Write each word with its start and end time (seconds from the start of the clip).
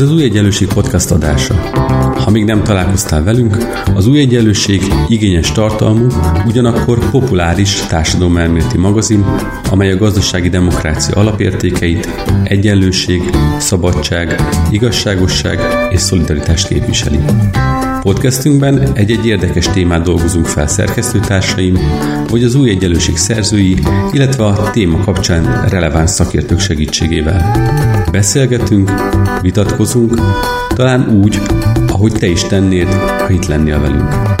Ez 0.00 0.06
az 0.06 0.12
Új 0.12 0.22
Egyenlőség 0.22 0.68
podcast 0.68 1.10
adása. 1.10 1.54
Ha 2.14 2.30
még 2.30 2.44
nem 2.44 2.62
találkoztál 2.62 3.24
velünk, 3.24 3.56
az 3.94 4.06
Új 4.06 4.18
Egyenlőség 4.18 4.82
igényes 5.08 5.52
tartalmú, 5.52 6.06
ugyanakkor 6.46 7.10
populáris 7.10 7.86
társadalomelméleti 7.86 8.78
magazin, 8.78 9.24
amely 9.70 9.92
a 9.92 9.96
gazdasági 9.96 10.48
demokrácia 10.48 11.14
alapértékeit, 11.14 12.08
egyenlőség, 12.44 13.22
szabadság, 13.58 14.40
igazságosság 14.70 15.60
és 15.90 16.00
szolidaritást 16.00 16.68
képviseli. 16.68 17.18
Podcastünkben 18.00 18.92
egy-egy 18.94 19.26
érdekes 19.26 19.68
témát 19.68 20.02
dolgozunk 20.02 20.46
fel 20.46 20.66
szerkesztőtársaim, 20.66 21.78
vagy 22.28 22.44
az 22.44 22.54
új 22.54 22.70
egyenlőség 22.70 23.16
szerzői, 23.16 23.78
illetve 24.12 24.44
a 24.44 24.70
téma 24.70 24.98
kapcsán 25.04 25.68
releváns 25.68 26.10
szakértők 26.10 26.58
segítségével. 26.58 27.52
Beszélgetünk, 28.12 28.90
vitatkozunk, 29.42 30.14
talán 30.74 31.20
úgy, 31.22 31.40
ahogy 31.88 32.12
te 32.12 32.26
is 32.26 32.42
tennéd, 32.42 32.88
ha 32.92 33.30
itt 33.30 33.46
lennél 33.46 33.80
velünk. 33.80 34.39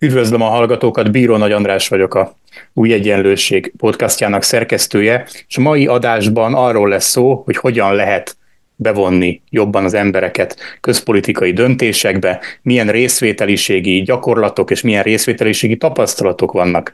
Üdvözlöm 0.00 0.42
a 0.42 0.48
hallgatókat, 0.48 1.10
Bíró 1.10 1.36
Nagy 1.36 1.52
András 1.52 1.88
vagyok 1.88 2.14
a 2.14 2.36
Új 2.72 2.92
Egyenlőség 2.92 3.72
podcastjának 3.76 4.42
szerkesztője, 4.42 5.26
és 5.48 5.56
a 5.56 5.60
mai 5.60 5.86
adásban 5.86 6.54
arról 6.54 6.88
lesz 6.88 7.08
szó, 7.08 7.42
hogy 7.44 7.56
hogyan 7.56 7.94
lehet 7.94 8.36
bevonni 8.76 9.40
jobban 9.50 9.84
az 9.84 9.94
embereket 9.94 10.56
közpolitikai 10.80 11.52
döntésekbe, 11.52 12.40
milyen 12.62 12.88
részvételiségi 12.88 14.02
gyakorlatok 14.02 14.70
és 14.70 14.82
milyen 14.82 15.02
részvételiségi 15.02 15.76
tapasztalatok 15.76 16.52
vannak 16.52 16.92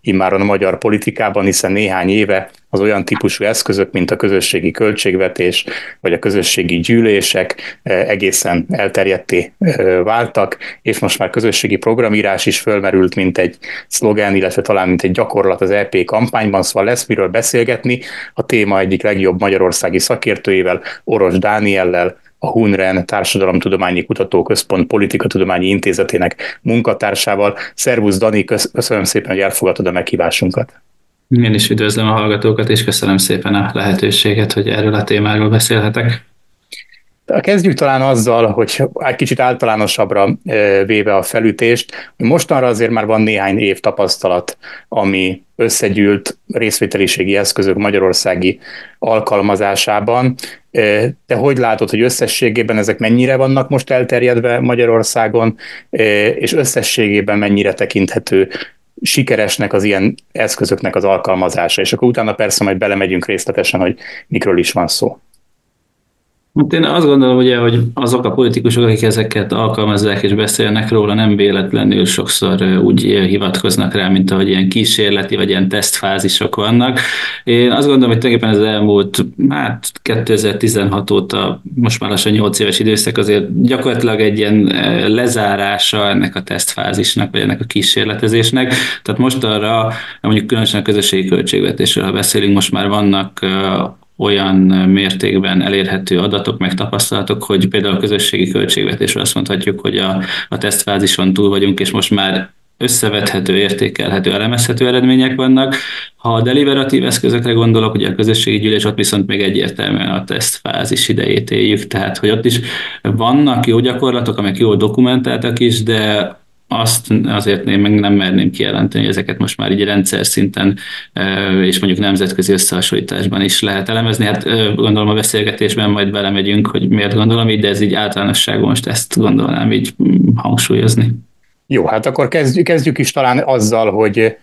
immáron 0.00 0.40
a 0.40 0.44
magyar 0.44 0.78
politikában, 0.78 1.44
hiszen 1.44 1.72
néhány 1.72 2.08
éve 2.08 2.50
az 2.74 2.80
olyan 2.80 3.04
típusú 3.04 3.44
eszközök, 3.44 3.92
mint 3.92 4.10
a 4.10 4.16
közösségi 4.16 4.70
költségvetés, 4.70 5.64
vagy 6.00 6.12
a 6.12 6.18
közösségi 6.18 6.80
gyűlések 6.80 7.78
eh, 7.82 8.08
egészen 8.08 8.66
elterjedté 8.70 9.52
eh, 9.58 10.02
váltak, 10.02 10.58
és 10.82 10.98
most 10.98 11.18
már 11.18 11.30
közösségi 11.30 11.76
programírás 11.76 12.46
is 12.46 12.60
fölmerült, 12.60 13.14
mint 13.14 13.38
egy 13.38 13.56
szlogen, 13.88 14.34
illetve 14.34 14.62
talán 14.62 14.88
mint 14.88 15.02
egy 15.02 15.10
gyakorlat 15.10 15.60
az 15.60 15.70
EP 15.70 16.04
kampányban, 16.04 16.62
szóval 16.62 16.84
lesz 16.84 17.06
miről 17.06 17.28
beszélgetni. 17.28 18.00
A 18.34 18.46
téma 18.46 18.78
egyik 18.78 19.02
legjobb 19.02 19.40
magyarországi 19.40 19.98
szakértőjével, 19.98 20.82
Oros 21.04 21.38
Dániellel, 21.38 22.22
a 22.38 22.50
HUNREN 22.50 23.06
Társadalomtudományi 23.06 24.04
Kutatóközpont 24.04 24.86
Politikatudományi 24.86 25.66
Intézetének 25.66 26.58
munkatársával. 26.62 27.56
Szervusz 27.74 28.18
Dani, 28.18 28.44
köszönöm 28.44 29.04
szépen, 29.04 29.30
hogy 29.30 29.40
elfogadtad 29.40 29.86
a 29.86 29.92
meghívásunkat. 29.92 30.72
Én 31.28 31.54
is 31.54 31.70
üdvözlöm 31.70 32.06
a 32.06 32.12
hallgatókat, 32.12 32.68
és 32.68 32.84
köszönöm 32.84 33.16
szépen 33.16 33.54
a 33.54 33.70
lehetőséget, 33.72 34.52
hogy 34.52 34.68
erről 34.68 34.94
a 34.94 35.04
témáról 35.04 35.48
beszélhetek. 35.48 36.24
Kezdjük 37.40 37.74
talán 37.74 38.02
azzal, 38.02 38.46
hogy 38.46 38.82
egy 38.92 39.16
kicsit 39.16 39.40
általánosabbra 39.40 40.28
véve 40.86 41.16
a 41.16 41.22
felütést, 41.22 42.12
hogy 42.16 42.26
mostanra 42.26 42.66
azért 42.66 42.90
már 42.90 43.06
van 43.06 43.20
néhány 43.20 43.58
év 43.58 43.80
tapasztalat, 43.80 44.58
ami 44.88 45.42
összegyűlt 45.56 46.38
részvételiségi 46.52 47.36
eszközök 47.36 47.76
magyarországi 47.76 48.58
alkalmazásában. 48.98 50.34
Te 51.26 51.34
hogy 51.34 51.58
látod, 51.58 51.90
hogy 51.90 52.00
összességében 52.00 52.78
ezek 52.78 52.98
mennyire 52.98 53.36
vannak 53.36 53.68
most 53.68 53.90
elterjedve 53.90 54.60
Magyarországon, 54.60 55.56
és 56.38 56.52
összességében 56.52 57.38
mennyire 57.38 57.72
tekinthető 57.72 58.48
sikeresnek 59.06 59.72
az 59.72 59.82
ilyen 59.82 60.14
eszközöknek 60.32 60.96
az 60.96 61.04
alkalmazása, 61.04 61.80
és 61.80 61.92
akkor 61.92 62.08
utána 62.08 62.34
persze 62.34 62.64
majd 62.64 62.78
belemegyünk 62.78 63.26
részletesen, 63.26 63.80
hogy 63.80 63.98
mikről 64.26 64.58
is 64.58 64.72
van 64.72 64.88
szó. 64.88 65.18
Én 66.70 66.84
azt 66.84 67.06
gondolom, 67.06 67.36
ugye, 67.36 67.56
hogy 67.56 67.78
azok 67.94 68.24
a 68.24 68.30
politikusok, 68.30 68.84
akik 68.84 69.02
ezeket 69.02 69.52
alkalmazzák 69.52 70.22
és 70.22 70.34
beszélnek 70.34 70.90
róla, 70.90 71.14
nem 71.14 71.36
véletlenül 71.36 72.04
sokszor 72.04 72.62
úgy 72.82 73.00
hivatkoznak 73.02 73.94
rá, 73.94 74.08
mint 74.08 74.30
ahogy 74.30 74.48
ilyen 74.48 74.68
kísérleti 74.68 75.36
vagy 75.36 75.48
ilyen 75.48 75.68
tesztfázisok 75.68 76.56
vannak. 76.56 77.00
Én 77.44 77.70
azt 77.70 77.86
gondolom, 77.86 78.10
hogy 78.10 78.18
tulajdonképpen 78.18 78.60
az 78.60 78.74
elmúlt, 78.74 79.24
hát 79.48 79.92
2016 80.02 81.10
óta, 81.10 81.62
most 81.74 82.00
már 82.00 82.10
lassan 82.10 82.32
8 82.32 82.58
éves 82.58 82.78
időszak, 82.78 83.18
azért 83.18 83.62
gyakorlatilag 83.62 84.20
egy 84.20 84.38
ilyen 84.38 84.72
lezárása 85.08 86.08
ennek 86.08 86.36
a 86.36 86.42
tesztfázisnak, 86.42 87.32
vagy 87.32 87.40
ennek 87.40 87.60
a 87.60 87.64
kísérletezésnek. 87.64 88.74
Tehát 89.02 89.20
most 89.20 89.44
arra, 89.44 89.92
mondjuk 90.20 90.46
különösen 90.46 90.80
a 90.80 90.84
közösségi 90.84 91.28
költségvetésről, 91.28 92.04
ha 92.04 92.12
beszélünk, 92.12 92.54
most 92.54 92.72
már 92.72 92.88
vannak 92.88 93.40
olyan 94.16 94.56
mértékben 94.88 95.62
elérhető 95.62 96.18
adatok, 96.18 96.58
meg 96.58 96.74
tapasztalatok, 96.74 97.42
hogy 97.42 97.68
például 97.68 97.94
a 97.94 97.98
közösségi 97.98 98.50
költségvetésről 98.50 99.22
azt 99.22 99.34
mondhatjuk, 99.34 99.80
hogy 99.80 99.98
a, 99.98 100.22
a 100.48 100.58
tesztfázison 100.58 101.32
túl 101.32 101.48
vagyunk, 101.48 101.80
és 101.80 101.90
most 101.90 102.10
már 102.10 102.52
összevethető, 102.78 103.56
értékelhető, 103.56 104.32
elemezhető 104.32 104.86
eredmények 104.86 105.34
vannak. 105.34 105.76
Ha 106.16 106.34
a 106.34 106.42
deliberatív 106.42 107.04
eszközökre 107.04 107.52
gondolok, 107.52 107.94
ugye 107.94 108.08
a 108.08 108.14
közösségi 108.14 108.58
gyűlés 108.58 108.84
ott 108.84 108.96
viszont 108.96 109.26
még 109.26 109.42
egyértelműen 109.42 110.08
a 110.08 110.24
tesztfázis 110.24 111.08
idejét 111.08 111.50
éljük, 111.50 111.86
tehát 111.86 112.18
hogy 112.18 112.30
ott 112.30 112.44
is 112.44 112.60
vannak 113.02 113.66
jó 113.66 113.78
gyakorlatok, 113.78 114.38
amelyek 114.38 114.58
jól 114.58 114.76
dokumentáltak 114.76 115.60
is, 115.60 115.82
de 115.82 116.36
azt 116.68 117.12
azért 117.24 117.68
én 117.68 117.78
meg 117.78 117.94
nem 117.94 118.12
merném 118.12 118.50
kijelenteni, 118.50 119.04
hogy 119.04 119.12
ezeket 119.12 119.38
most 119.38 119.56
már 119.56 119.72
így 119.72 119.84
rendszer 119.84 120.26
szinten 120.26 120.78
és 121.62 121.78
mondjuk 121.78 122.00
nemzetközi 122.00 122.52
összehasonlításban 122.52 123.40
is 123.40 123.60
lehet 123.60 123.88
elemezni. 123.88 124.24
Hát 124.24 124.44
gondolom 124.74 125.08
a 125.08 125.14
beszélgetésben 125.14 125.90
majd 125.90 126.10
belemegyünk, 126.10 126.66
hogy 126.66 126.88
miért 126.88 127.14
gondolom 127.14 127.48
így, 127.48 127.60
de 127.60 127.68
ez 127.68 127.80
így 127.80 127.94
általánosságban 127.94 128.68
most 128.68 128.86
ezt 128.86 129.18
gondolnám 129.18 129.72
így 129.72 129.94
hangsúlyozni. 130.34 131.14
Jó, 131.66 131.86
hát 131.86 132.06
akkor 132.06 132.28
kezdjük, 132.28 132.64
kezdjük 132.64 132.98
is 132.98 133.10
talán 133.10 133.42
azzal, 133.44 133.90
hogy 133.90 134.36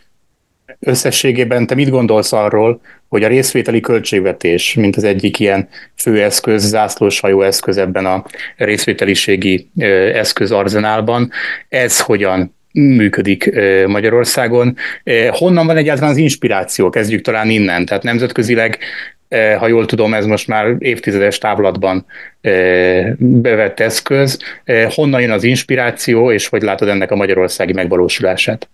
összességében 0.80 1.68
te 1.68 1.76
mit 1.76 1.90
gondolsz 1.90 2.34
arról, 2.34 2.82
hogy 3.08 3.24
a 3.24 3.28
részvételi 3.28 3.80
költségvetés, 3.80 4.74
mint 4.74 4.96
az 4.96 5.04
egyik 5.04 5.40
ilyen 5.40 5.68
főeszköz, 5.96 6.68
zászlós 6.68 7.20
hajó 7.20 7.42
eszköz 7.42 7.78
ebben 7.78 8.06
a 8.06 8.26
részvételiségi 8.58 9.70
eszközarzenálban, 10.14 11.32
ez 11.70 12.00
hogyan 12.00 12.56
működik 12.74 13.60
Magyarországon. 13.88 14.76
Honnan 15.30 15.66
van 15.66 15.78
egyáltalán 15.78 16.12
az 16.12 16.18
inspiráció? 16.18 16.90
Kezdjük 16.90 17.22
talán 17.22 17.50
innen. 17.50 17.86
Tehát 17.86 18.04
nemzetközileg, 18.04 18.78
ha 19.58 19.68
jól 19.68 19.86
tudom, 19.86 20.14
ez 20.14 20.26
most 20.26 20.48
már 20.48 20.76
évtizedes 20.80 21.38
távlatban 21.38 22.06
bevett 23.18 23.80
eszköz. 23.80 24.40
Honnan 24.90 25.22
jön 25.22 25.32
az 25.32 25.44
inspiráció, 25.44 26.32
és 26.32 26.48
hogy 26.48 26.62
látod 26.62 26.88
ennek 26.88 27.12
a 27.12 27.16
magyarországi 27.16 27.74
megvalósulását? 27.74 28.70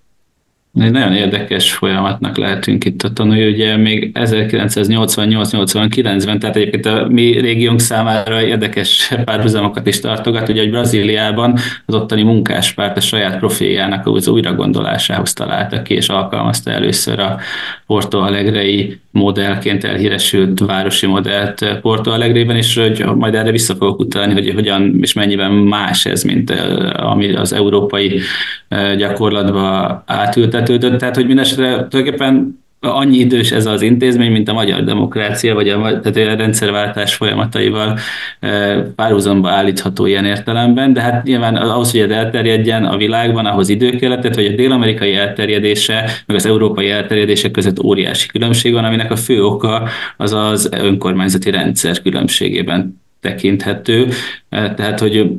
Egy 0.80 0.92
nagyon 0.92 1.14
érdekes 1.14 1.74
folyamatnak 1.74 2.38
lehetünk 2.38 2.86
itt 2.86 3.02
a 3.02 3.14
tanulni, 3.14 3.48
ugye 3.48 3.78
még 3.78 4.12
1988-89-ben, 4.14 6.40
tehát 6.40 6.56
egyébként 6.56 6.86
a 6.86 7.08
mi 7.10 7.40
régiónk 7.40 7.80
számára 7.80 8.42
érdekes 8.42 9.14
párhuzamokat 9.26 9.88
is 9.88 10.00
tartogat, 10.00 10.50
ugye, 10.50 10.62
hogy 10.62 10.70
Brazíliában 10.70 11.58
az 11.86 11.96
ottani 11.96 12.24
munkáspárt 12.24 12.98
a 12.98 13.02
saját 13.02 13.40
profiljának 13.40 14.08
az 14.08 14.28
újragondolásához 14.28 15.34
találta 15.34 15.82
ki, 15.82 15.94
és 15.94 16.10
alkalmazta 16.10 16.72
először 16.72 17.20
a 17.20 17.38
Porto 17.86 18.20
Alegrei 18.20 19.00
modellként 19.12 19.84
elhíresült 19.84 20.60
városi 20.60 21.06
modellt 21.06 21.80
Porto 21.82 22.12
Alegrében, 22.12 22.56
és 22.56 22.78
hogy 22.78 23.06
majd 23.16 23.36
erre 23.36 23.52
vissza 23.52 23.76
fogok 23.76 24.00
utalni, 24.00 24.34
hogy 24.34 24.54
hogyan 24.54 24.98
és 25.02 25.14
mennyiben 25.14 25.52
más 25.52 26.06
ez, 26.06 26.24
mint 26.24 26.52
ami 26.96 27.34
az 27.34 27.54
európai 27.54 28.20
gyakorlatba 28.98 30.04
átültetődött. 30.68 31.00
Tehát, 31.00 31.16
hogy 31.16 31.28
mindesetre 31.28 31.66
tulajdonképpen 31.66 32.66
annyi 32.80 33.18
idős 33.18 33.52
ez 33.52 33.66
az 33.66 33.82
intézmény, 33.82 34.32
mint 34.32 34.50
a 34.50 34.54
magyar 34.54 34.84
demokrácia, 34.84 35.54
vagy 35.54 35.70
a, 35.70 36.00
tehát 36.00 36.18
a 36.18 36.36
rendszerváltás 36.36 37.16
folyamataival 37.16 37.98
párhuzamba 38.96 39.50
állítható 39.50 40.06
ilyen 40.06 40.26
értelemben, 40.26 40.94
de 40.94 41.02
hát 41.02 41.24
nyilván 41.24 41.56
ahhoz, 41.56 41.92
hogy 41.92 42.00
ez 42.00 42.10
elterjedjen 42.10 42.86
a 42.86 42.98
világban, 42.98 43.46
ahhoz 43.46 43.70
idő 43.70 43.90
kellett, 43.90 44.22
tehát 44.22 44.36
hogy 44.36 44.46
a 44.46 44.56
dél-amerikai 44.56 45.16
elterjedése, 45.16 46.10
meg 46.26 46.36
az 46.36 46.46
európai 46.46 46.90
elterjedése 46.90 47.52
között 47.52 47.84
óriási 47.84 48.28
különbség 48.28 48.74
van, 48.74 48.86
aminek 48.86 49.12
a 49.12 49.16
fő 49.16 49.44
oka 49.44 49.88
az 50.18 50.34
az 50.34 50.70
önkormányzati 50.72 51.50
rendszer 51.50 52.02
különbségében 52.02 53.02
tekinthető. 53.22 54.08
Tehát 54.50 55.00
hogy, 55.00 55.32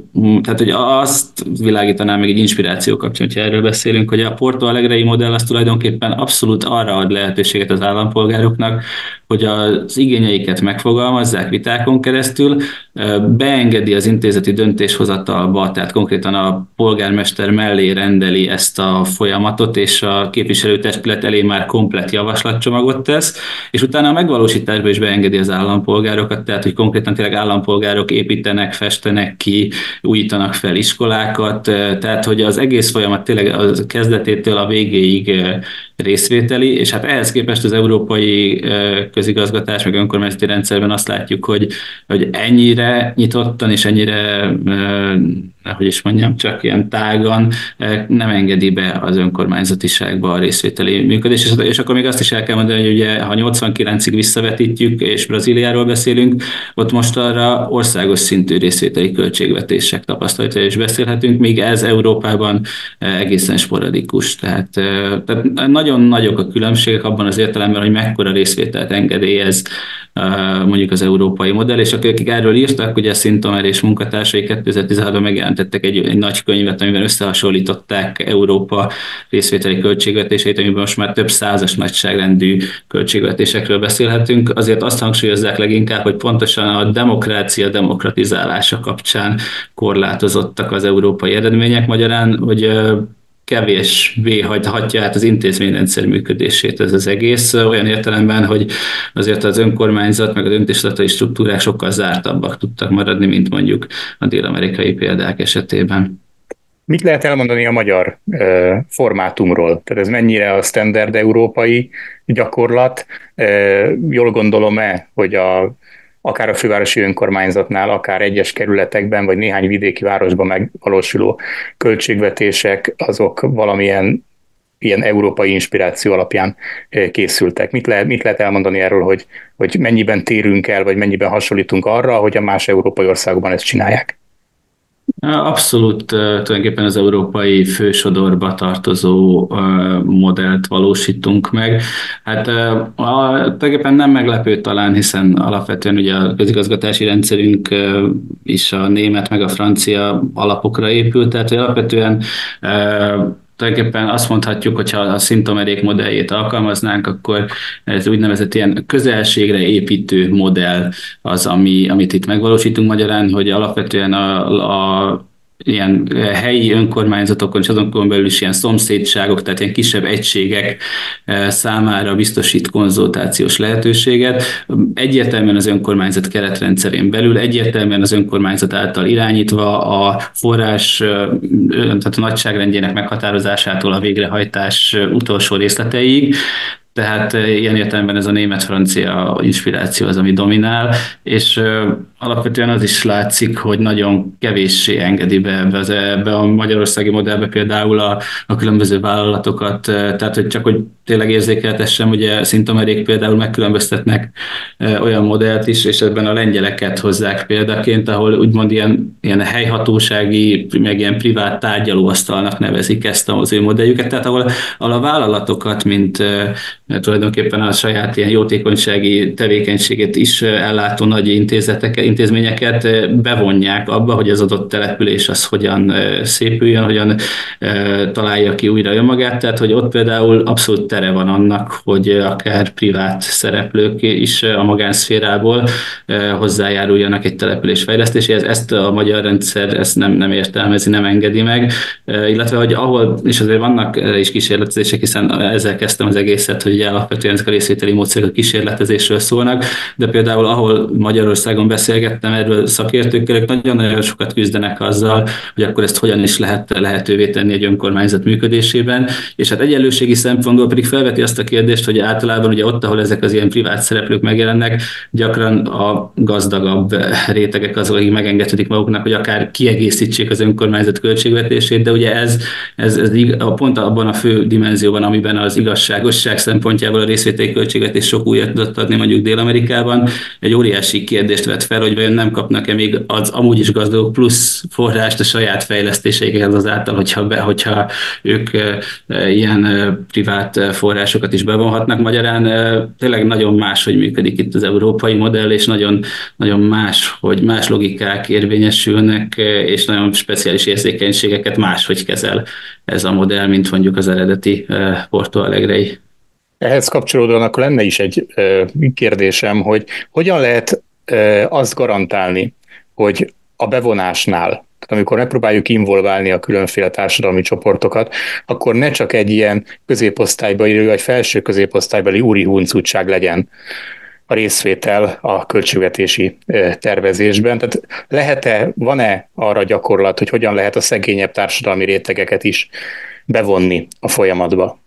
tehát, 0.42 0.58
hogy 0.58 0.70
azt 0.74 1.44
világítanám 1.58 2.20
meg 2.20 2.28
egy 2.28 2.38
inspiráció 2.38 2.96
kapcsán, 2.96 3.26
hogyha 3.26 3.40
erről 3.40 3.62
beszélünk, 3.62 4.08
hogy 4.08 4.20
a 4.20 4.34
Porto 4.34 4.66
Alegre 4.66 5.04
modell 5.04 5.32
az 5.32 5.42
tulajdonképpen 5.42 6.12
abszolút 6.12 6.64
arra 6.64 6.96
ad 6.96 7.10
lehetőséget 7.10 7.70
az 7.70 7.82
állampolgároknak, 7.82 8.84
hogy 9.26 9.44
az 9.44 9.96
igényeiket 9.96 10.60
megfogalmazzák 10.60 11.48
vitákon 11.48 12.00
keresztül, 12.00 12.56
beengedi 13.36 13.94
az 13.94 14.06
intézeti 14.06 14.52
döntéshozatalba, 14.52 15.70
tehát 15.70 15.92
konkrétan 15.92 16.34
a 16.34 16.68
polgármester 16.76 17.50
mellé 17.50 17.90
rendeli 17.90 18.48
ezt 18.48 18.78
a 18.78 19.04
folyamatot, 19.04 19.76
és 19.76 20.02
a 20.02 20.30
képviselőtestület 20.30 21.24
elé 21.24 21.42
már 21.42 21.66
komplet 21.66 22.10
javaslatcsomagot 22.10 23.02
tesz, 23.02 23.38
és 23.70 23.82
utána 23.82 24.08
a 24.08 24.12
megvalósításba 24.12 24.88
is 24.88 24.98
beengedi 24.98 25.38
az 25.38 25.50
állampolgárokat, 25.50 26.44
tehát 26.44 26.62
hogy 26.62 26.72
konkrétan 26.72 27.14
tényleg 27.14 27.34
állampolgárok 27.34 28.10
építenek, 28.10 28.72
festenek 28.98 29.36
ki, 29.36 29.72
újítanak 30.02 30.54
fel 30.54 30.76
iskolákat, 30.76 31.62
tehát 32.00 32.24
hogy 32.24 32.42
az 32.42 32.58
egész 32.58 32.90
folyamat 32.90 33.24
tényleg 33.24 33.46
a 33.46 33.86
kezdetétől 33.86 34.56
a 34.56 34.66
végéig 34.66 35.42
részvételi, 35.96 36.78
és 36.78 36.90
hát 36.90 37.04
ehhez 37.04 37.32
képest 37.32 37.64
az 37.64 37.72
európai 37.72 38.64
közigazgatás, 39.12 39.84
meg 39.84 39.94
önkormányzati 39.94 40.46
rendszerben 40.46 40.90
azt 40.90 41.08
látjuk, 41.08 41.44
hogy, 41.44 41.66
hogy 42.06 42.28
ennyire 42.32 43.12
nyitottan 43.16 43.70
és 43.70 43.84
ennyire 43.84 44.50
hogy 45.76 45.86
is 45.86 46.02
mondjam, 46.02 46.36
csak 46.36 46.62
ilyen 46.62 46.88
tágan 46.88 47.52
nem 48.08 48.28
engedi 48.28 48.70
be 48.70 48.98
az 49.02 49.16
önkormányzatiságba 49.16 50.32
a 50.32 50.38
részvételi 50.38 51.04
működés. 51.04 51.44
És, 51.44 51.52
és 51.64 51.78
akkor 51.78 51.94
még 51.94 52.06
azt 52.06 52.20
is 52.20 52.32
el 52.32 52.42
kell 52.42 52.56
mondani, 52.56 52.82
hogy 52.82 52.92
ugye, 52.92 53.22
ha 53.22 53.34
89-ig 53.36 54.12
visszavetítjük, 54.14 55.00
és 55.00 55.26
Brazíliáról 55.26 55.84
beszélünk, 55.84 56.42
ott 56.74 56.92
most 56.92 57.16
arra 57.16 57.66
országos 57.70 58.18
szintű 58.18 58.58
részvételi 58.58 59.12
költségvetések 59.12 60.04
tapasztalatai 60.04 60.64
is 60.64 60.76
beszélhetünk, 60.76 61.40
míg 61.40 61.58
ez 61.58 61.82
Európában 61.82 62.60
egészen 62.98 63.56
sporadikus. 63.56 64.36
Tehát, 64.36 64.68
tehát 65.24 65.42
nagyon 65.66 66.00
nagyok 66.00 66.38
a 66.38 66.48
különbségek 66.48 67.04
abban 67.04 67.26
az 67.26 67.38
értelemben, 67.38 67.82
hogy 67.82 67.90
mekkora 67.90 68.32
részvételt 68.32 68.90
engedélyez 68.90 69.62
mondjuk 70.66 70.90
az 70.90 71.02
európai 71.02 71.52
modell, 71.52 71.78
és 71.78 71.92
akik 71.92 72.28
erről 72.28 72.54
írtak, 72.54 72.96
ugye 72.96 73.14
Szintomer 73.14 73.64
és 73.64 73.80
munkatársai 73.80 74.44
2016-ban 74.48 75.22
megjelentettek 75.22 75.84
egy, 75.84 75.96
egy 75.96 76.18
nagy 76.18 76.42
könyvet, 76.42 76.80
amiben 76.80 77.02
összehasonlították 77.02 78.18
Európa 78.18 78.90
részvételi 79.30 79.78
költségvetéseit, 79.78 80.58
amiben 80.58 80.80
most 80.80 80.96
már 80.96 81.12
több 81.12 81.30
százas 81.30 81.74
nagyságrendű 81.74 82.58
költségvetésekről 82.88 83.78
beszélhetünk. 83.78 84.50
Azért 84.54 84.82
azt 84.82 85.00
hangsúlyozzák 85.00 85.58
leginkább, 85.58 86.02
hogy 86.02 86.16
pontosan 86.16 86.68
a 86.68 86.84
demokrácia 86.84 87.68
demokratizálása 87.68 88.80
kapcsán 88.80 89.38
korlátozottak 89.74 90.72
az 90.72 90.84
európai 90.84 91.34
eredmények. 91.34 91.86
Magyarán, 91.86 92.38
hogy 92.38 92.70
kevésbé 93.48 94.40
hagyhatja 94.40 95.02
át 95.02 95.14
az 95.14 95.22
intézményrendszer 95.22 96.06
működését 96.06 96.80
ez 96.80 96.92
az 96.92 97.06
egész, 97.06 97.54
olyan 97.54 97.86
értelemben, 97.86 98.44
hogy 98.44 98.70
azért 99.14 99.44
az 99.44 99.58
önkormányzat 99.58 100.34
meg 100.34 100.46
a 100.46 100.48
döntéshozatai 100.48 101.06
struktúrák 101.06 101.60
sokkal 101.60 101.90
zártabbak 101.90 102.56
tudtak 102.56 102.90
maradni, 102.90 103.26
mint 103.26 103.50
mondjuk 103.50 103.86
a 104.18 104.26
dél-amerikai 104.26 104.92
példák 104.92 105.40
esetében. 105.40 106.22
Mit 106.84 107.02
lehet 107.02 107.24
elmondani 107.24 107.66
a 107.66 107.70
magyar 107.70 108.18
uh, 108.24 108.76
formátumról? 108.88 109.82
Tehát 109.84 110.02
ez 110.02 110.08
mennyire 110.08 110.52
a 110.52 110.62
standard 110.62 111.14
európai 111.14 111.90
gyakorlat? 112.24 113.06
Uh, 113.36 113.92
jól 114.10 114.30
gondolom-e, 114.30 115.08
hogy 115.14 115.34
a 115.34 115.76
akár 116.28 116.48
a 116.48 116.54
fővárosi 116.54 117.00
önkormányzatnál, 117.00 117.90
akár 117.90 118.22
egyes 118.22 118.52
kerületekben, 118.52 119.26
vagy 119.26 119.36
néhány 119.36 119.66
vidéki 119.66 120.04
városban 120.04 120.46
megvalósuló 120.46 121.40
költségvetések, 121.76 122.94
azok 122.96 123.40
valamilyen 123.40 124.26
ilyen 124.78 125.02
európai 125.02 125.52
inspiráció 125.52 126.12
alapján 126.12 126.56
eh, 126.88 127.10
készültek. 127.10 127.70
Mit 127.70 127.86
lehet, 127.86 128.06
mit 128.06 128.22
lehet 128.22 128.40
elmondani 128.40 128.80
erről, 128.80 129.02
hogy, 129.02 129.26
hogy 129.56 129.76
mennyiben 129.78 130.24
térünk 130.24 130.68
el, 130.68 130.84
vagy 130.84 130.96
mennyiben 130.96 131.28
hasonlítunk 131.28 131.86
arra, 131.86 132.16
hogy 132.16 132.36
a 132.36 132.40
más 132.40 132.68
európai 132.68 133.06
országokban 133.06 133.52
ezt 133.52 133.64
csinálják? 133.64 134.17
Abszolút 135.20 136.04
tulajdonképpen 136.06 136.84
az 136.84 136.96
európai 136.96 137.64
fősodorba 137.64 138.54
tartozó 138.54 139.48
modellt 140.04 140.66
valósítunk 140.66 141.50
meg. 141.50 141.82
Hát 142.24 142.44
tulajdonképpen 142.96 143.94
nem 143.94 144.10
meglepő 144.10 144.60
talán, 144.60 144.94
hiszen 144.94 145.32
alapvetően 145.32 145.96
ugye 145.96 146.14
a 146.14 146.34
közigazgatási 146.34 147.04
rendszerünk 147.04 147.68
is 148.42 148.72
a 148.72 148.88
német 148.88 149.30
meg 149.30 149.42
a 149.42 149.48
francia 149.48 150.22
alapokra 150.34 150.90
épült, 150.90 151.28
tehát 151.28 151.50
alapvetően 151.50 152.22
tulajdonképpen 153.58 154.08
azt 154.08 154.28
mondhatjuk, 154.28 154.76
hogy 154.76 154.90
ha 154.90 155.00
a 155.00 155.18
szintomerék 155.18 155.82
modelljét 155.82 156.30
alkalmaznánk, 156.30 157.06
akkor 157.06 157.46
ez 157.84 158.06
úgynevezett 158.06 158.54
ilyen 158.54 158.84
közelségre 158.86 159.58
építő 159.58 160.34
modell 160.34 160.90
az, 161.22 161.46
ami, 161.46 161.88
amit 161.88 162.12
itt 162.12 162.26
megvalósítunk 162.26 162.88
magyarán, 162.88 163.30
hogy 163.32 163.50
alapvetően 163.50 164.12
a, 164.12 165.10
a 165.10 165.27
ilyen 165.64 166.08
eh, 166.14 166.42
helyi 166.42 166.72
önkormányzatokon 166.72 167.60
és 167.60 167.68
azokon 167.68 168.08
belül 168.08 168.26
is 168.26 168.40
ilyen 168.40 168.52
szomszédságok, 168.52 169.42
tehát 169.42 169.60
ilyen 169.60 169.72
kisebb 169.72 170.04
egységek 170.04 170.82
eh, 171.24 171.50
számára 171.50 172.14
biztosít 172.14 172.70
konzultációs 172.70 173.56
lehetőséget. 173.56 174.42
Egyértelműen 174.94 175.56
az 175.56 175.66
önkormányzat 175.66 176.28
keretrendszerén 176.28 177.10
belül, 177.10 177.38
egyértelműen 177.38 178.02
az 178.02 178.12
önkormányzat 178.12 178.72
által 178.72 179.06
irányítva 179.06 179.80
a 179.80 180.20
forrás, 180.32 181.00
eh, 181.00 181.08
tehát 181.68 182.16
a 182.16 182.20
nagyságrendjének 182.20 182.92
meghatározásától 182.92 183.92
a 183.92 184.00
végrehajtás 184.00 184.96
utolsó 185.12 185.56
részleteig, 185.56 186.34
tehát 186.92 187.32
ilyen 187.32 187.76
értelemben 187.76 188.16
ez 188.16 188.26
a 188.26 188.30
német-francia 188.30 189.38
inspiráció 189.42 190.06
az, 190.06 190.16
ami 190.16 190.32
dominál, 190.32 190.94
és 191.22 191.62
alapvetően 192.18 192.68
az 192.68 192.82
is 192.82 193.04
látszik, 193.04 193.58
hogy 193.58 193.78
nagyon 193.78 194.36
kevéssé 194.38 194.98
engedi 194.98 195.38
be 195.38 195.68
ebbe, 195.88 196.34
a 196.34 196.46
magyarországi 196.46 197.10
modellbe 197.10 197.46
például 197.46 197.98
a, 197.98 198.20
a 198.46 198.56
különböző 198.56 199.00
vállalatokat, 199.00 199.80
tehát 199.80 200.34
hogy 200.34 200.46
csak 200.46 200.62
hogy 200.62 200.80
tényleg 201.04 201.30
érzékeltessem, 201.30 202.08
ugye 202.08 202.44
szintomerék 202.44 203.04
például 203.04 203.36
megkülönböztetnek 203.36 204.30
olyan 204.78 205.24
modellt 205.24 205.66
is, 205.66 205.84
és 205.84 206.00
ebben 206.00 206.26
a 206.26 206.32
lengyeleket 206.32 206.98
hozzák 206.98 207.46
példaként, 207.46 208.08
ahol 208.08 208.34
úgymond 208.34 208.70
ilyen, 208.70 209.18
ilyen 209.20 209.40
helyhatósági, 209.40 210.66
meg 210.80 210.98
ilyen 210.98 211.18
privát 211.18 211.60
tárgyalóasztalnak 211.60 212.58
nevezik 212.58 213.04
ezt 213.04 213.28
az 213.28 213.52
ő 213.52 213.62
modelljüket, 213.62 214.08
tehát 214.08 214.26
ahol, 214.26 214.50
ahol 214.78 214.92
a 214.92 215.00
vállalatokat, 215.00 215.84
mint 215.84 216.22
tulajdonképpen 217.00 217.60
a 217.60 217.72
saját 217.72 218.16
ilyen 218.16 218.28
jótékonysági 218.28 219.34
tevékenységét 219.34 220.16
is 220.16 220.42
ellátó 220.42 221.04
nagy 221.04 221.28
intézményeket 221.94 223.10
bevonják 223.22 223.88
abba, 223.88 224.14
hogy 224.14 224.30
az 224.30 224.40
adott 224.40 224.68
település 224.68 225.28
az 225.28 225.44
hogyan 225.44 225.92
szépüljön, 226.22 226.84
hogyan 226.84 227.14
találja 228.12 228.54
ki 228.54 228.68
újra 228.68 228.94
önmagát, 228.94 229.40
tehát 229.40 229.58
hogy 229.58 229.72
ott 229.72 229.90
például 229.90 230.40
abszolút 230.40 230.86
tere 230.86 231.10
van 231.10 231.28
annak, 231.28 231.80
hogy 231.84 232.08
akár 232.08 232.70
privát 232.70 233.20
szereplők 233.20 234.02
is 234.02 234.42
a 234.42 234.62
magánszférából 234.62 235.68
hozzájáruljanak 236.38 237.24
egy 237.24 237.36
település 237.36 237.82
fejlesztéséhez. 237.82 238.42
Ezt 238.42 238.72
a 238.72 238.92
magyar 238.92 239.22
rendszer 239.22 239.78
ezt 239.78 239.96
nem, 239.96 240.12
nem 240.12 240.32
értelmezi, 240.32 240.90
nem 240.90 241.04
engedi 241.04 241.42
meg, 241.42 241.72
illetve 242.04 242.56
hogy 242.56 242.72
ahol, 242.72 243.18
és 243.24 243.40
azért 243.40 243.58
vannak 243.58 244.00
is 244.18 244.30
kísérletezések, 244.30 245.00
hiszen 245.00 245.40
ezzel 245.40 245.76
kezdtem 245.76 246.06
az 246.06 246.16
egészet, 246.16 246.62
hogy 246.62 246.76
alapvetően 246.86 247.34
ezek 247.34 247.46
a 247.46 247.50
részvételi 247.50 247.92
módszerek 247.92 248.28
a 248.28 248.32
kísérletezésről 248.32 249.18
szólnak, 249.18 249.64
de 249.96 250.06
például 250.06 250.46
ahol 250.46 250.90
Magyarországon 250.96 251.68
beszélgettem 251.68 252.32
erről 252.32 252.66
szakértőkkel, 252.66 253.44
nagyon-nagyon 253.46 254.02
sokat 254.02 254.32
küzdenek 254.32 254.80
azzal, 254.80 255.28
hogy 255.54 255.64
akkor 255.64 255.84
ezt 255.84 255.98
hogyan 255.98 256.22
is 256.22 256.38
lehet 256.38 256.78
lehetővé 256.78 257.30
tenni 257.30 257.52
egy 257.52 257.64
önkormányzat 257.64 258.24
működésében, 258.24 259.08
és 259.36 259.48
hát 259.48 259.60
egyenlőségi 259.60 260.14
szempontból 260.14 260.68
pedig 260.68 260.86
felveti 260.86 261.22
azt 261.22 261.38
a 261.38 261.44
kérdést, 261.44 261.84
hogy 261.84 261.98
általában 261.98 262.50
ugye 262.50 262.64
ott, 262.64 262.84
ahol 262.84 263.00
ezek 263.00 263.22
az 263.22 263.32
ilyen 263.32 263.48
privát 263.48 263.82
szereplők 263.82 264.22
megjelennek, 264.22 264.82
gyakran 265.10 265.66
a 265.66 266.12
gazdagabb 266.14 266.96
rétegek 267.32 267.76
azok, 267.76 267.96
akik 267.96 268.12
megengedhetik 268.12 268.68
maguknak, 268.68 269.02
hogy 269.02 269.12
akár 269.12 269.50
kiegészítsék 269.50 270.30
az 270.30 270.40
önkormányzat 270.40 271.00
költségvetését, 271.00 271.82
de 271.82 271.92
ugye 271.92 272.14
ez, 272.14 272.42
ez, 272.76 272.96
ez 272.96 273.10
pont 273.56 273.78
abban 273.78 274.06
a 274.06 274.12
fő 274.12 274.46
dimenzióban, 274.46 275.02
amiben 275.02 275.36
az 275.36 275.56
igazságosság 275.56 276.38
szempont 276.38 276.67
szempontjából 276.68 277.00
a 277.00 277.10
részvételi 277.10 277.52
költségvetés 277.52 278.06
sok 278.06 278.26
újat 278.26 278.52
tudott 278.52 278.78
adni 278.78 278.96
mondjuk 278.96 279.22
Dél-Amerikában, 279.22 280.08
egy 280.40 280.54
óriási 280.54 281.04
kérdést 281.04 281.44
vett 281.44 281.62
fel, 281.62 281.80
hogy 281.80 281.94
vajon 281.94 282.12
nem 282.12 282.30
kapnak-e 282.30 282.74
még 282.74 282.98
az 283.06 283.28
amúgy 283.28 283.58
is 283.58 283.72
gazdagok 283.72 284.12
plusz 284.12 284.64
forrást 284.70 285.20
a 285.20 285.24
saját 285.24 285.64
fejlesztéseikhez 285.64 286.54
azáltal, 286.54 286.94
hogyha, 286.94 287.26
be, 287.26 287.40
hogyha 287.40 287.90
ők 288.22 288.50
ilyen 289.28 289.66
privát 290.12 290.74
forrásokat 290.74 291.32
is 291.32 291.42
bevonhatnak. 291.42 292.00
Magyarán 292.00 292.94
tényleg 292.98 293.26
nagyon 293.26 293.54
más, 293.54 293.84
hogy 293.84 293.96
működik 293.96 294.38
itt 294.38 294.54
az 294.54 294.62
európai 294.62 295.14
modell, 295.14 295.50
és 295.50 295.66
nagyon, 295.66 296.02
nagyon 296.36 296.60
más, 296.60 297.16
hogy 297.20 297.42
más 297.42 297.68
logikák 297.68 298.28
érvényesülnek, 298.28 299.34
és 299.66 299.84
nagyon 299.84 300.12
speciális 300.12 300.66
érzékenységeket 300.66 301.56
máshogy 301.56 302.04
kezel 302.04 302.44
ez 302.84 303.04
a 303.04 303.12
modell, 303.12 303.46
mint 303.46 303.70
mondjuk 303.70 303.96
az 303.96 304.08
eredeti 304.08 304.66
Porto 305.10 305.40
Alegrei. 305.40 305.98
Ehhez 306.58 306.88
kapcsolódóan 306.88 307.42
akkor 307.42 307.62
lenne 307.62 307.82
is 307.82 307.98
egy 307.98 308.26
kérdésem, 308.94 309.62
hogy 309.62 309.86
hogyan 310.10 310.40
lehet 310.40 310.82
azt 311.48 311.74
garantálni, 311.74 312.54
hogy 312.94 313.32
a 313.56 313.66
bevonásnál 313.66 314.66
amikor 314.90 315.16
megpróbáljuk 315.18 315.68
involválni 315.68 316.30
a 316.30 316.40
különféle 316.40 316.90
társadalmi 316.90 317.42
csoportokat, 317.42 318.14
akkor 318.46 318.74
ne 318.74 318.90
csak 318.90 319.12
egy 319.12 319.30
ilyen 319.30 319.64
középosztálybeli 319.86 320.86
vagy 320.86 321.00
felső 321.00 321.40
középosztálybeli 321.40 322.20
úri 322.20 322.44
huncutság 322.44 323.08
legyen 323.08 323.48
a 324.26 324.34
részvétel 324.34 325.18
a 325.20 325.46
költségvetési 325.46 326.38
tervezésben. 326.78 327.58
Tehát 327.58 327.80
lehet-e, 328.08 328.70
van-e 328.74 329.28
arra 329.34 329.62
gyakorlat, 329.62 330.18
hogy 330.18 330.28
hogyan 330.28 330.54
lehet 330.54 330.76
a 330.76 330.80
szegényebb 330.80 331.32
társadalmi 331.32 331.84
rétegeket 331.84 332.44
is 332.44 332.68
bevonni 333.24 333.86
a 334.00 334.08
folyamatba? 334.08 334.78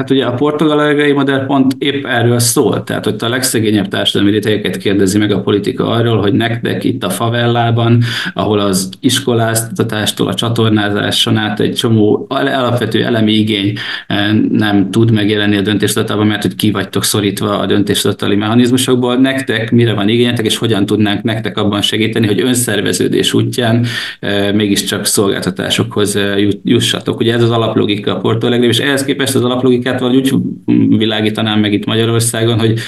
Hát 0.00 0.10
ugye 0.10 0.24
a 0.24 0.34
portugál 0.34 1.12
modell 1.14 1.46
pont 1.46 1.74
épp 1.78 2.04
erről 2.04 2.38
szól, 2.38 2.84
tehát 2.84 3.04
hogy 3.04 3.14
a 3.18 3.28
legszegényebb 3.28 3.88
társadalmi 3.88 4.32
rétegeket 4.32 4.76
kérdezi 4.76 5.18
meg 5.18 5.30
a 5.32 5.40
politika 5.40 5.88
arról, 5.88 6.20
hogy 6.20 6.32
nektek 6.32 6.84
itt 6.84 7.04
a 7.04 7.10
favellában, 7.10 8.02
ahol 8.34 8.58
az 8.58 8.88
iskoláztatástól 9.00 10.28
a 10.28 10.34
csatornázáson 10.34 11.36
át 11.36 11.60
egy 11.60 11.74
csomó 11.74 12.26
alapvető 12.28 13.04
elemi 13.04 13.32
igény 13.32 13.72
eh, 14.06 14.32
nem 14.50 14.90
tud 14.90 15.10
megjelenni 15.10 15.56
a 15.56 15.60
döntéshozatalban, 15.60 16.26
mert 16.26 16.42
hogy 16.42 16.54
ki 16.54 16.70
vagytok 16.70 17.04
szorítva 17.04 17.58
a 17.58 17.66
döntéshozatali 17.66 18.36
mechanizmusokból, 18.36 19.16
nektek 19.16 19.70
mire 19.70 19.94
van 19.94 20.08
igényetek, 20.08 20.44
és 20.44 20.56
hogyan 20.56 20.86
tudnánk 20.86 21.22
nektek 21.22 21.58
abban 21.58 21.82
segíteni, 21.82 22.26
hogy 22.26 22.40
önszerveződés 22.40 23.34
útján 23.34 23.86
eh, 24.20 24.52
mégiscsak 24.52 25.04
szolgáltatásokhoz 25.04 26.16
eh, 26.16 26.48
jussatok. 26.64 27.20
Ugye 27.20 27.34
ez 27.34 27.42
az 27.42 27.50
alaplogika 27.50 28.16
a 28.16 28.20
portugál 28.20 28.62
és 28.62 28.78
ehhez 28.78 29.04
képest 29.04 29.34
az 29.34 29.44
alaplogika 29.44 29.89
politikát 29.98 30.00
valahogy 30.00 30.32
úgy 30.32 30.98
világítanám 30.98 31.60
meg 31.60 31.72
itt 31.72 31.84
Magyarországon, 31.84 32.58
hogy 32.58 32.78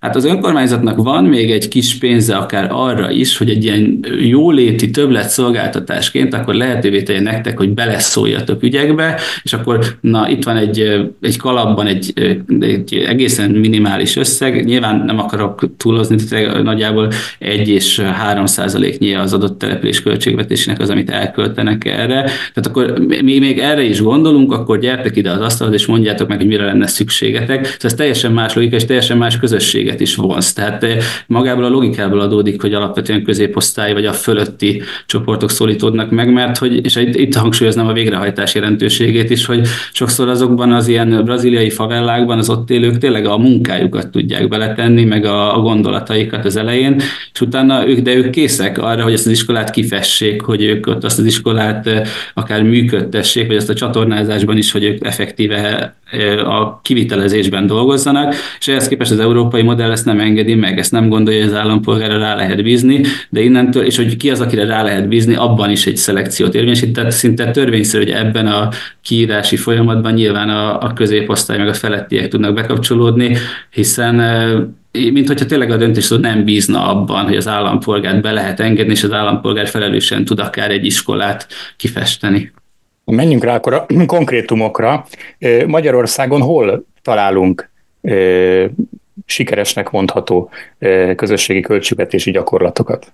Hát 0.00 0.16
az 0.16 0.24
önkormányzatnak 0.24 1.02
van 1.02 1.24
még 1.24 1.50
egy 1.50 1.68
kis 1.68 1.94
pénze 1.94 2.36
akár 2.36 2.68
arra 2.72 3.10
is, 3.10 3.38
hogy 3.38 3.50
egy 3.50 3.64
ilyen 3.64 4.04
jóléti 4.20 4.90
többlet 4.90 5.28
szolgáltatásként 5.28 6.34
akkor 6.34 6.54
lehetővé 6.54 7.02
tegye 7.02 7.20
nektek, 7.20 7.58
hogy 7.58 7.70
beleszóljatok 7.70 8.62
ügyekbe, 8.62 9.20
és 9.42 9.52
akkor 9.52 9.84
na 10.00 10.28
itt 10.28 10.44
van 10.44 10.56
egy, 10.56 11.08
egy 11.20 11.36
kalapban 11.36 11.86
egy, 11.86 12.12
egy 12.60 12.94
egészen 12.94 13.50
minimális 13.50 14.16
összeg, 14.16 14.64
nyilván 14.64 15.04
nem 15.06 15.18
akarok 15.18 15.70
túlozni, 15.76 16.16
nagyjából 16.62 17.10
egy 17.38 17.68
és 17.68 18.00
három 18.00 18.46
százaléknyi 18.46 19.14
az 19.14 19.32
adott 19.32 19.58
település 19.58 20.02
költségvetésének 20.02 20.80
az, 20.80 20.90
amit 20.90 21.10
elköltenek 21.10 21.84
erre. 21.84 22.22
Tehát 22.54 22.66
akkor 22.66 22.98
mi 23.22 23.38
még 23.38 23.58
erre 23.58 23.82
is 23.82 24.02
gondolunk, 24.02 24.52
akkor 24.52 24.78
gyertek 24.78 25.16
ide 25.16 25.30
az 25.30 25.40
asztalhoz, 25.40 25.76
és 25.76 25.86
mondjátok 25.86 26.28
meg, 26.28 26.36
hogy 26.38 26.46
mire 26.46 26.64
lenne 26.64 26.86
szükségetek. 26.86 27.64
Szóval 27.64 27.76
ez 27.80 27.94
teljesen 27.94 28.32
más 28.32 28.54
logika, 28.54 28.76
és 28.76 28.84
teljesen 28.84 29.16
más 29.16 29.38
közösség 29.38 29.87
közösséget 29.88 30.00
is 30.00 30.14
vonz. 30.14 30.52
Tehát 30.52 30.84
eh, 30.84 30.96
magából 31.26 31.64
a 31.64 31.68
logikából 31.68 32.20
adódik, 32.20 32.60
hogy 32.60 32.74
alapvetően 32.74 33.22
középosztály 33.22 33.92
vagy 33.92 34.06
a 34.06 34.12
fölötti 34.12 34.82
csoportok 35.06 35.50
szólítódnak 35.50 36.10
meg, 36.10 36.32
mert 36.32 36.58
hogy, 36.58 36.84
és 36.84 36.96
itt 36.96 37.34
hangsúlyoznám 37.34 37.86
a 37.86 37.92
végrehajtás 37.92 38.54
jelentőségét 38.54 39.30
is, 39.30 39.46
hogy 39.46 39.66
sokszor 39.92 40.28
azokban 40.28 40.72
az 40.72 40.88
ilyen 40.88 41.24
braziliai 41.24 41.70
favellákban 41.70 42.38
az 42.38 42.50
ott 42.50 42.70
élők 42.70 42.98
tényleg 42.98 43.26
a 43.26 43.38
munkájukat 43.38 44.10
tudják 44.10 44.48
beletenni, 44.48 45.04
meg 45.04 45.24
a, 45.24 45.56
a 45.56 45.60
gondolataikat 45.60 46.44
az 46.44 46.56
elején, 46.56 46.96
és 47.32 47.40
utána 47.40 47.88
ők, 47.88 47.98
de 47.98 48.14
ők 48.14 48.30
készek 48.30 48.78
arra, 48.78 49.02
hogy 49.02 49.12
ezt 49.12 49.26
az 49.26 49.32
iskolát 49.32 49.70
kifessék, 49.70 50.42
hogy 50.42 50.62
ők 50.62 50.86
ott 50.86 51.04
azt 51.04 51.18
az 51.18 51.24
iskolát 51.24 51.86
eh, 51.86 52.02
akár 52.34 52.62
működtessék, 52.62 53.46
vagy 53.46 53.56
ezt 53.56 53.70
a 53.70 53.74
csatornázásban 53.74 54.56
is, 54.56 54.72
hogy 54.72 54.84
ők 54.84 55.06
effektíve 55.06 55.96
a 56.44 56.80
kivitelezésben 56.82 57.66
dolgozzanak, 57.66 58.34
és 58.58 58.68
ehhez 58.68 58.88
képest 58.88 59.10
az 59.10 59.18
európai 59.18 59.62
modell 59.62 59.90
ezt 59.90 60.04
nem 60.04 60.20
engedi 60.20 60.54
meg, 60.54 60.78
ezt 60.78 60.92
nem 60.92 61.08
gondolja, 61.08 61.40
hogy 61.40 61.50
az 61.50 61.56
állampolgára 61.56 62.18
rá 62.18 62.34
lehet 62.34 62.62
bízni, 62.62 63.00
de 63.30 63.40
innentől, 63.40 63.84
és 63.84 63.96
hogy 63.96 64.16
ki 64.16 64.30
az, 64.30 64.40
akire 64.40 64.64
rá 64.64 64.82
lehet 64.82 65.08
bízni, 65.08 65.34
abban 65.34 65.70
is 65.70 65.86
egy 65.86 65.96
szelekciót 65.96 66.54
érvényesít, 66.54 66.92
tehát 66.92 67.10
szinte 67.10 67.50
törvényszerű, 67.50 68.04
hogy 68.04 68.12
ebben 68.12 68.46
a 68.46 68.68
kiírási 69.02 69.56
folyamatban 69.56 70.12
nyilván 70.12 70.48
a, 70.48 70.82
a 70.82 70.92
középosztály 70.92 71.58
meg 71.58 71.68
a 71.68 71.74
felettiek 71.74 72.28
tudnak 72.28 72.54
bekapcsolódni, 72.54 73.36
hiszen 73.70 74.14
mint 74.92 75.26
hogyha 75.26 75.46
tényleg 75.46 75.70
a 75.70 75.76
döntés 75.76 76.08
nem 76.08 76.44
bízna 76.44 76.88
abban, 76.88 77.24
hogy 77.24 77.36
az 77.36 77.48
állampolgárt 77.48 78.22
be 78.22 78.32
lehet 78.32 78.60
engedni, 78.60 78.92
és 78.92 79.02
az 79.02 79.12
állampolgár 79.12 79.68
felelősen 79.68 80.24
tud 80.24 80.38
akár 80.38 80.70
egy 80.70 80.84
iskolát 80.84 81.46
kifesteni. 81.76 82.52
Menjünk 83.10 83.44
rá 83.44 83.54
akkor 83.54 83.72
a 83.72 83.86
konkrétumokra. 84.06 85.06
Magyarországon 85.66 86.40
hol 86.40 86.84
találunk 87.02 87.70
sikeresnek 89.26 89.90
mondható 89.90 90.50
közösségi 91.16 91.60
költségvetési 91.60 92.30
gyakorlatokat? 92.30 93.12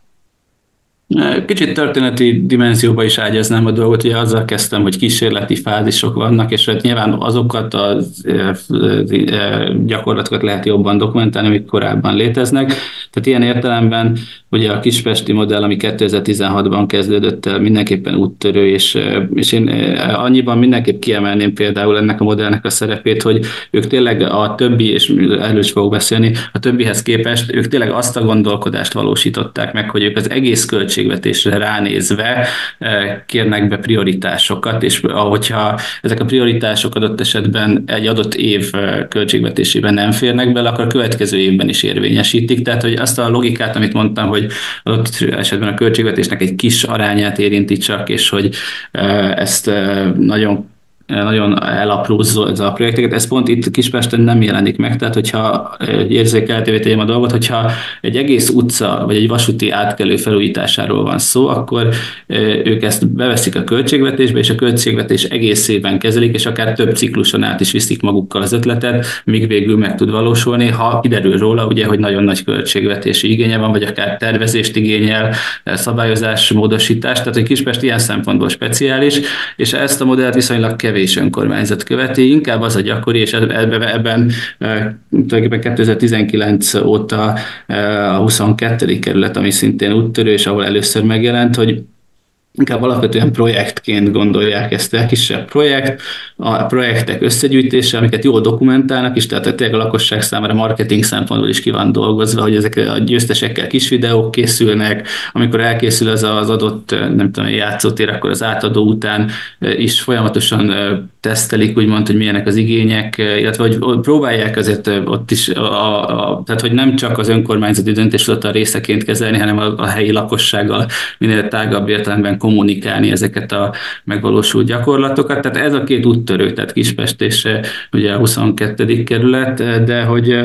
Kicsit 1.47 1.75
történeti 1.75 2.47
dimenzióba 2.47 3.05
is 3.05 3.19
ágyaznám 3.19 3.67
a 3.67 3.71
dolgot, 3.71 4.05
ugye 4.05 4.19
azzal 4.19 4.45
kezdtem, 4.45 4.83
hogy 4.83 4.99
kísérleti 4.99 5.57
fázisok 5.57 6.15
vannak, 6.15 6.51
és 6.51 6.69
hát 6.69 6.83
nyilván 6.83 7.13
azokat 7.13 7.75
a 7.75 7.97
gyakorlatokat 9.85 10.43
lehet 10.43 10.67
jobban 10.67 10.99
dokumentálni, 10.99 11.49
amik 11.49 11.67
korábban 11.67 12.15
léteznek. 12.15 12.67
Tehát 13.11 13.27
ilyen 13.27 13.43
értelemben 13.43 14.19
ugye 14.55 14.71
a 14.71 14.81
kispesti 14.81 15.33
modell, 15.33 15.63
ami 15.63 15.77
2016-ban 15.81 16.85
kezdődött 16.87 17.47
el, 17.47 17.61
mindenképpen 17.61 18.15
úttörő, 18.15 18.69
és, 18.69 18.99
és 19.35 19.53
én 19.53 19.69
annyiban 19.99 20.59
mindenképp 20.59 21.01
kiemelném 21.01 21.53
például 21.53 21.99
ennek 21.99 22.21
a 22.21 22.25
modellnek 22.25 22.65
a 22.65 22.71
szerepét, 22.71 23.23
hogy 23.23 23.47
ők 23.71 23.87
tényleg 23.87 24.21
a 24.23 24.55
többi, 24.57 24.93
és 24.93 25.09
erről 25.41 25.59
is 25.59 25.71
fogok 25.71 25.91
beszélni, 25.91 26.33
a 26.53 26.59
többihez 26.59 27.03
képest 27.03 27.55
ők 27.55 27.69
tényleg 27.69 27.91
azt 27.91 28.17
a 28.17 28.25
gondolkodást 28.25 28.93
valósították 28.93 29.73
meg, 29.73 29.91
hogy 29.91 30.03
ők 30.03 30.17
az 30.17 30.31
egész 30.31 30.65
költség 30.65 30.93
költségvetésre 30.95 31.57
ránézve 31.59 32.47
kérnek 33.27 33.69
be 33.69 33.77
prioritásokat, 33.77 34.83
és 34.83 35.01
ahogyha 35.03 35.79
ezek 36.03 36.21
a 36.21 36.25
prioritások 36.25 36.95
adott 36.95 37.21
esetben 37.21 37.83
egy 37.87 38.07
adott 38.07 38.35
év 38.35 38.71
költségvetésében 39.09 39.95
nem 39.95 40.11
férnek 40.11 40.53
bele, 40.53 40.69
akkor 40.69 40.85
a 40.85 40.87
következő 40.87 41.39
évben 41.39 41.69
is 41.69 41.83
érvényesítik. 41.83 42.63
Tehát, 42.63 42.83
hogy 42.83 42.93
azt 42.93 43.19
a 43.19 43.29
logikát, 43.29 43.77
amit 43.77 43.93
mondtam, 43.93 44.29
hogy 44.29 44.44
adott 44.83 45.21
esetben 45.31 45.69
a 45.69 45.75
költségvetésnek 45.75 46.41
egy 46.41 46.55
kis 46.55 46.85
arányát 46.85 47.39
érinti 47.39 47.77
csak, 47.77 48.09
és 48.09 48.29
hogy 48.29 48.55
ezt 49.35 49.71
nagyon 50.19 50.73
nagyon 51.07 51.63
elaprózza 51.63 52.51
ez 52.51 52.61
a 52.61 52.73
projekteket. 52.73 53.13
Ez 53.13 53.29
pont 53.29 53.49
itt 53.49 53.71
Kispesten 53.71 54.21
nem 54.21 54.43
jelenik 54.43 54.77
meg, 54.77 54.97
tehát 54.97 55.15
hogyha 55.15 55.77
érzékelhetővé 56.09 56.79
tegyem 56.79 56.99
a 56.99 57.05
dolgot, 57.05 57.31
hogyha 57.31 57.71
egy 58.01 58.17
egész 58.17 58.49
utca 58.49 59.03
vagy 59.07 59.17
egy 59.17 59.29
vasúti 59.29 59.71
átkelő 59.71 60.17
felújításáról 60.17 61.03
van 61.03 61.19
szó, 61.19 61.49
akkor 61.49 61.89
ők 62.65 62.83
ezt 62.83 63.09
beveszik 63.09 63.57
a 63.57 63.65
költségvetésbe, 63.65 64.39
és 64.39 64.51
a 64.51 64.55
költségvetés 64.55 65.25
egészében 65.25 65.99
kezelik, 65.99 66.35
és 66.35 66.47
akár 66.47 66.73
több 66.73 66.97
cikluson 66.97 67.43
át 67.43 67.61
is 67.61 67.73
viszik 67.73 68.03
magukkal 68.03 68.43
az 68.43 68.53
ötletet, 68.53 69.07
míg 69.25 69.49
végül 69.49 69.77
meg 69.77 69.95
tud 69.95 70.11
valósulni, 70.11 70.69
ha 70.69 71.01
kiderül 71.01 71.39
róla, 71.39 71.67
ugye, 71.67 71.87
hogy 71.87 71.99
nagyon 71.99 72.25
nagy 72.25 72.45
költségvetési 72.45 73.31
igénye 73.31 73.59
van, 73.59 73.71
vagy 73.71 73.83
akár 73.83 74.17
tervezést 74.17 74.77
igényel, 74.77 75.35
szabályozás, 75.65 76.53
módosítás, 76.53 77.19
tehát 77.19 77.35
hogy 77.35 77.43
Kispest 77.43 77.83
ilyen 77.83 77.99
szempontból 77.99 78.49
speciális, 78.49 79.21
és 79.57 79.73
ezt 79.73 80.01
a 80.01 80.05
modellt 80.05 80.35
viszonylag 80.35 80.77
kevés 80.77 80.94
kevés 80.95 81.17
önkormányzat 81.17 81.83
követi, 81.83 82.31
inkább 82.31 82.61
az 82.61 82.77
a 82.77 82.81
gyakori, 82.81 83.19
és 83.19 83.33
ebben, 83.33 83.83
ebben 83.83 84.31
tulajdonképpen 85.11 85.61
2019 85.61 86.75
óta 86.75 87.35
a 87.67 88.17
22. 88.17 88.99
kerület, 88.99 89.37
ami 89.37 89.51
szintén 89.51 89.93
úttörő, 89.93 90.33
és 90.33 90.47
ahol 90.47 90.65
először 90.65 91.03
megjelent, 91.03 91.55
hogy 91.55 91.83
inkább 92.59 92.83
alapvetően 92.83 93.33
projektként 93.33 94.13
gondolják 94.13 94.73
ezt 94.73 94.95
el, 94.95 95.07
kisebb 95.07 95.45
projekt, 95.45 96.03
a 96.37 96.65
projektek 96.65 97.23
összegyűjtése, 97.23 97.99
amiket 97.99 98.25
jól 98.25 98.41
dokumentálnak 98.41 99.17
is, 99.17 99.27
tehát 99.27 99.55
tényleg 99.57 99.81
a 99.81 99.85
lakosság 99.85 100.23
számára 100.23 100.55
marketing 100.55 101.05
szempontból 101.05 101.49
is 101.49 101.61
ki 101.61 101.71
van 101.71 101.93
dolgozva, 101.93 102.43
hogy 102.43 102.57
ezek 102.57 102.77
a 102.77 102.99
győztesekkel 102.99 103.67
kis 103.67 103.89
videók 103.89 104.31
készülnek, 104.31 105.09
amikor 105.33 105.61
elkészül 105.61 106.11
ez 106.11 106.23
az 106.23 106.51
adott, 106.51 106.91
nem 107.17 107.31
tudom, 107.33 107.51
játszótér, 107.51 108.09
akkor 108.09 108.31
az 108.31 108.43
átadó 108.43 108.87
után 108.87 109.31
is 109.59 110.01
folyamatosan 110.01 110.73
tesztelik, 111.21 111.77
úgymond, 111.77 112.07
hogy 112.07 112.17
milyenek 112.17 112.47
az 112.47 112.57
igények, 112.57 113.19
illetve 113.19 113.63
hogy 113.63 114.01
próbálják 114.01 114.57
azért 114.57 114.91
ott 115.05 115.31
is, 115.31 115.49
a, 115.49 116.31
a, 116.31 116.43
tehát 116.47 116.61
hogy 116.61 116.73
nem 116.73 116.97
csak 116.97 117.19
az 117.19 117.29
önkormányzati 117.29 117.93
döntéshozatal 117.93 118.53
részeként 118.53 119.05
kezelni, 119.05 119.39
hanem 119.39 119.59
a, 119.59 119.77
a 119.77 119.87
helyi 119.87 120.13
lakossággal 120.13 120.87
minél 121.19 121.49
tágabb 121.49 121.89
értelemben 121.89 122.39
kommunikálni 122.45 123.11
ezeket 123.11 123.53
a 123.53 123.75
megvalósult 124.05 124.67
gyakorlatokat. 124.67 125.41
Tehát 125.41 125.57
ez 125.57 125.75
a 125.75 125.85
két 125.85 126.07
úttörő, 126.07 126.53
tehát 126.53 126.73
Kispest 126.73 127.21
és 127.21 127.49
ugye 127.93 128.13
a 128.13 128.19
22. 128.19 129.03
kerület, 129.03 129.85
de 129.85 130.03
hogy 130.03 130.43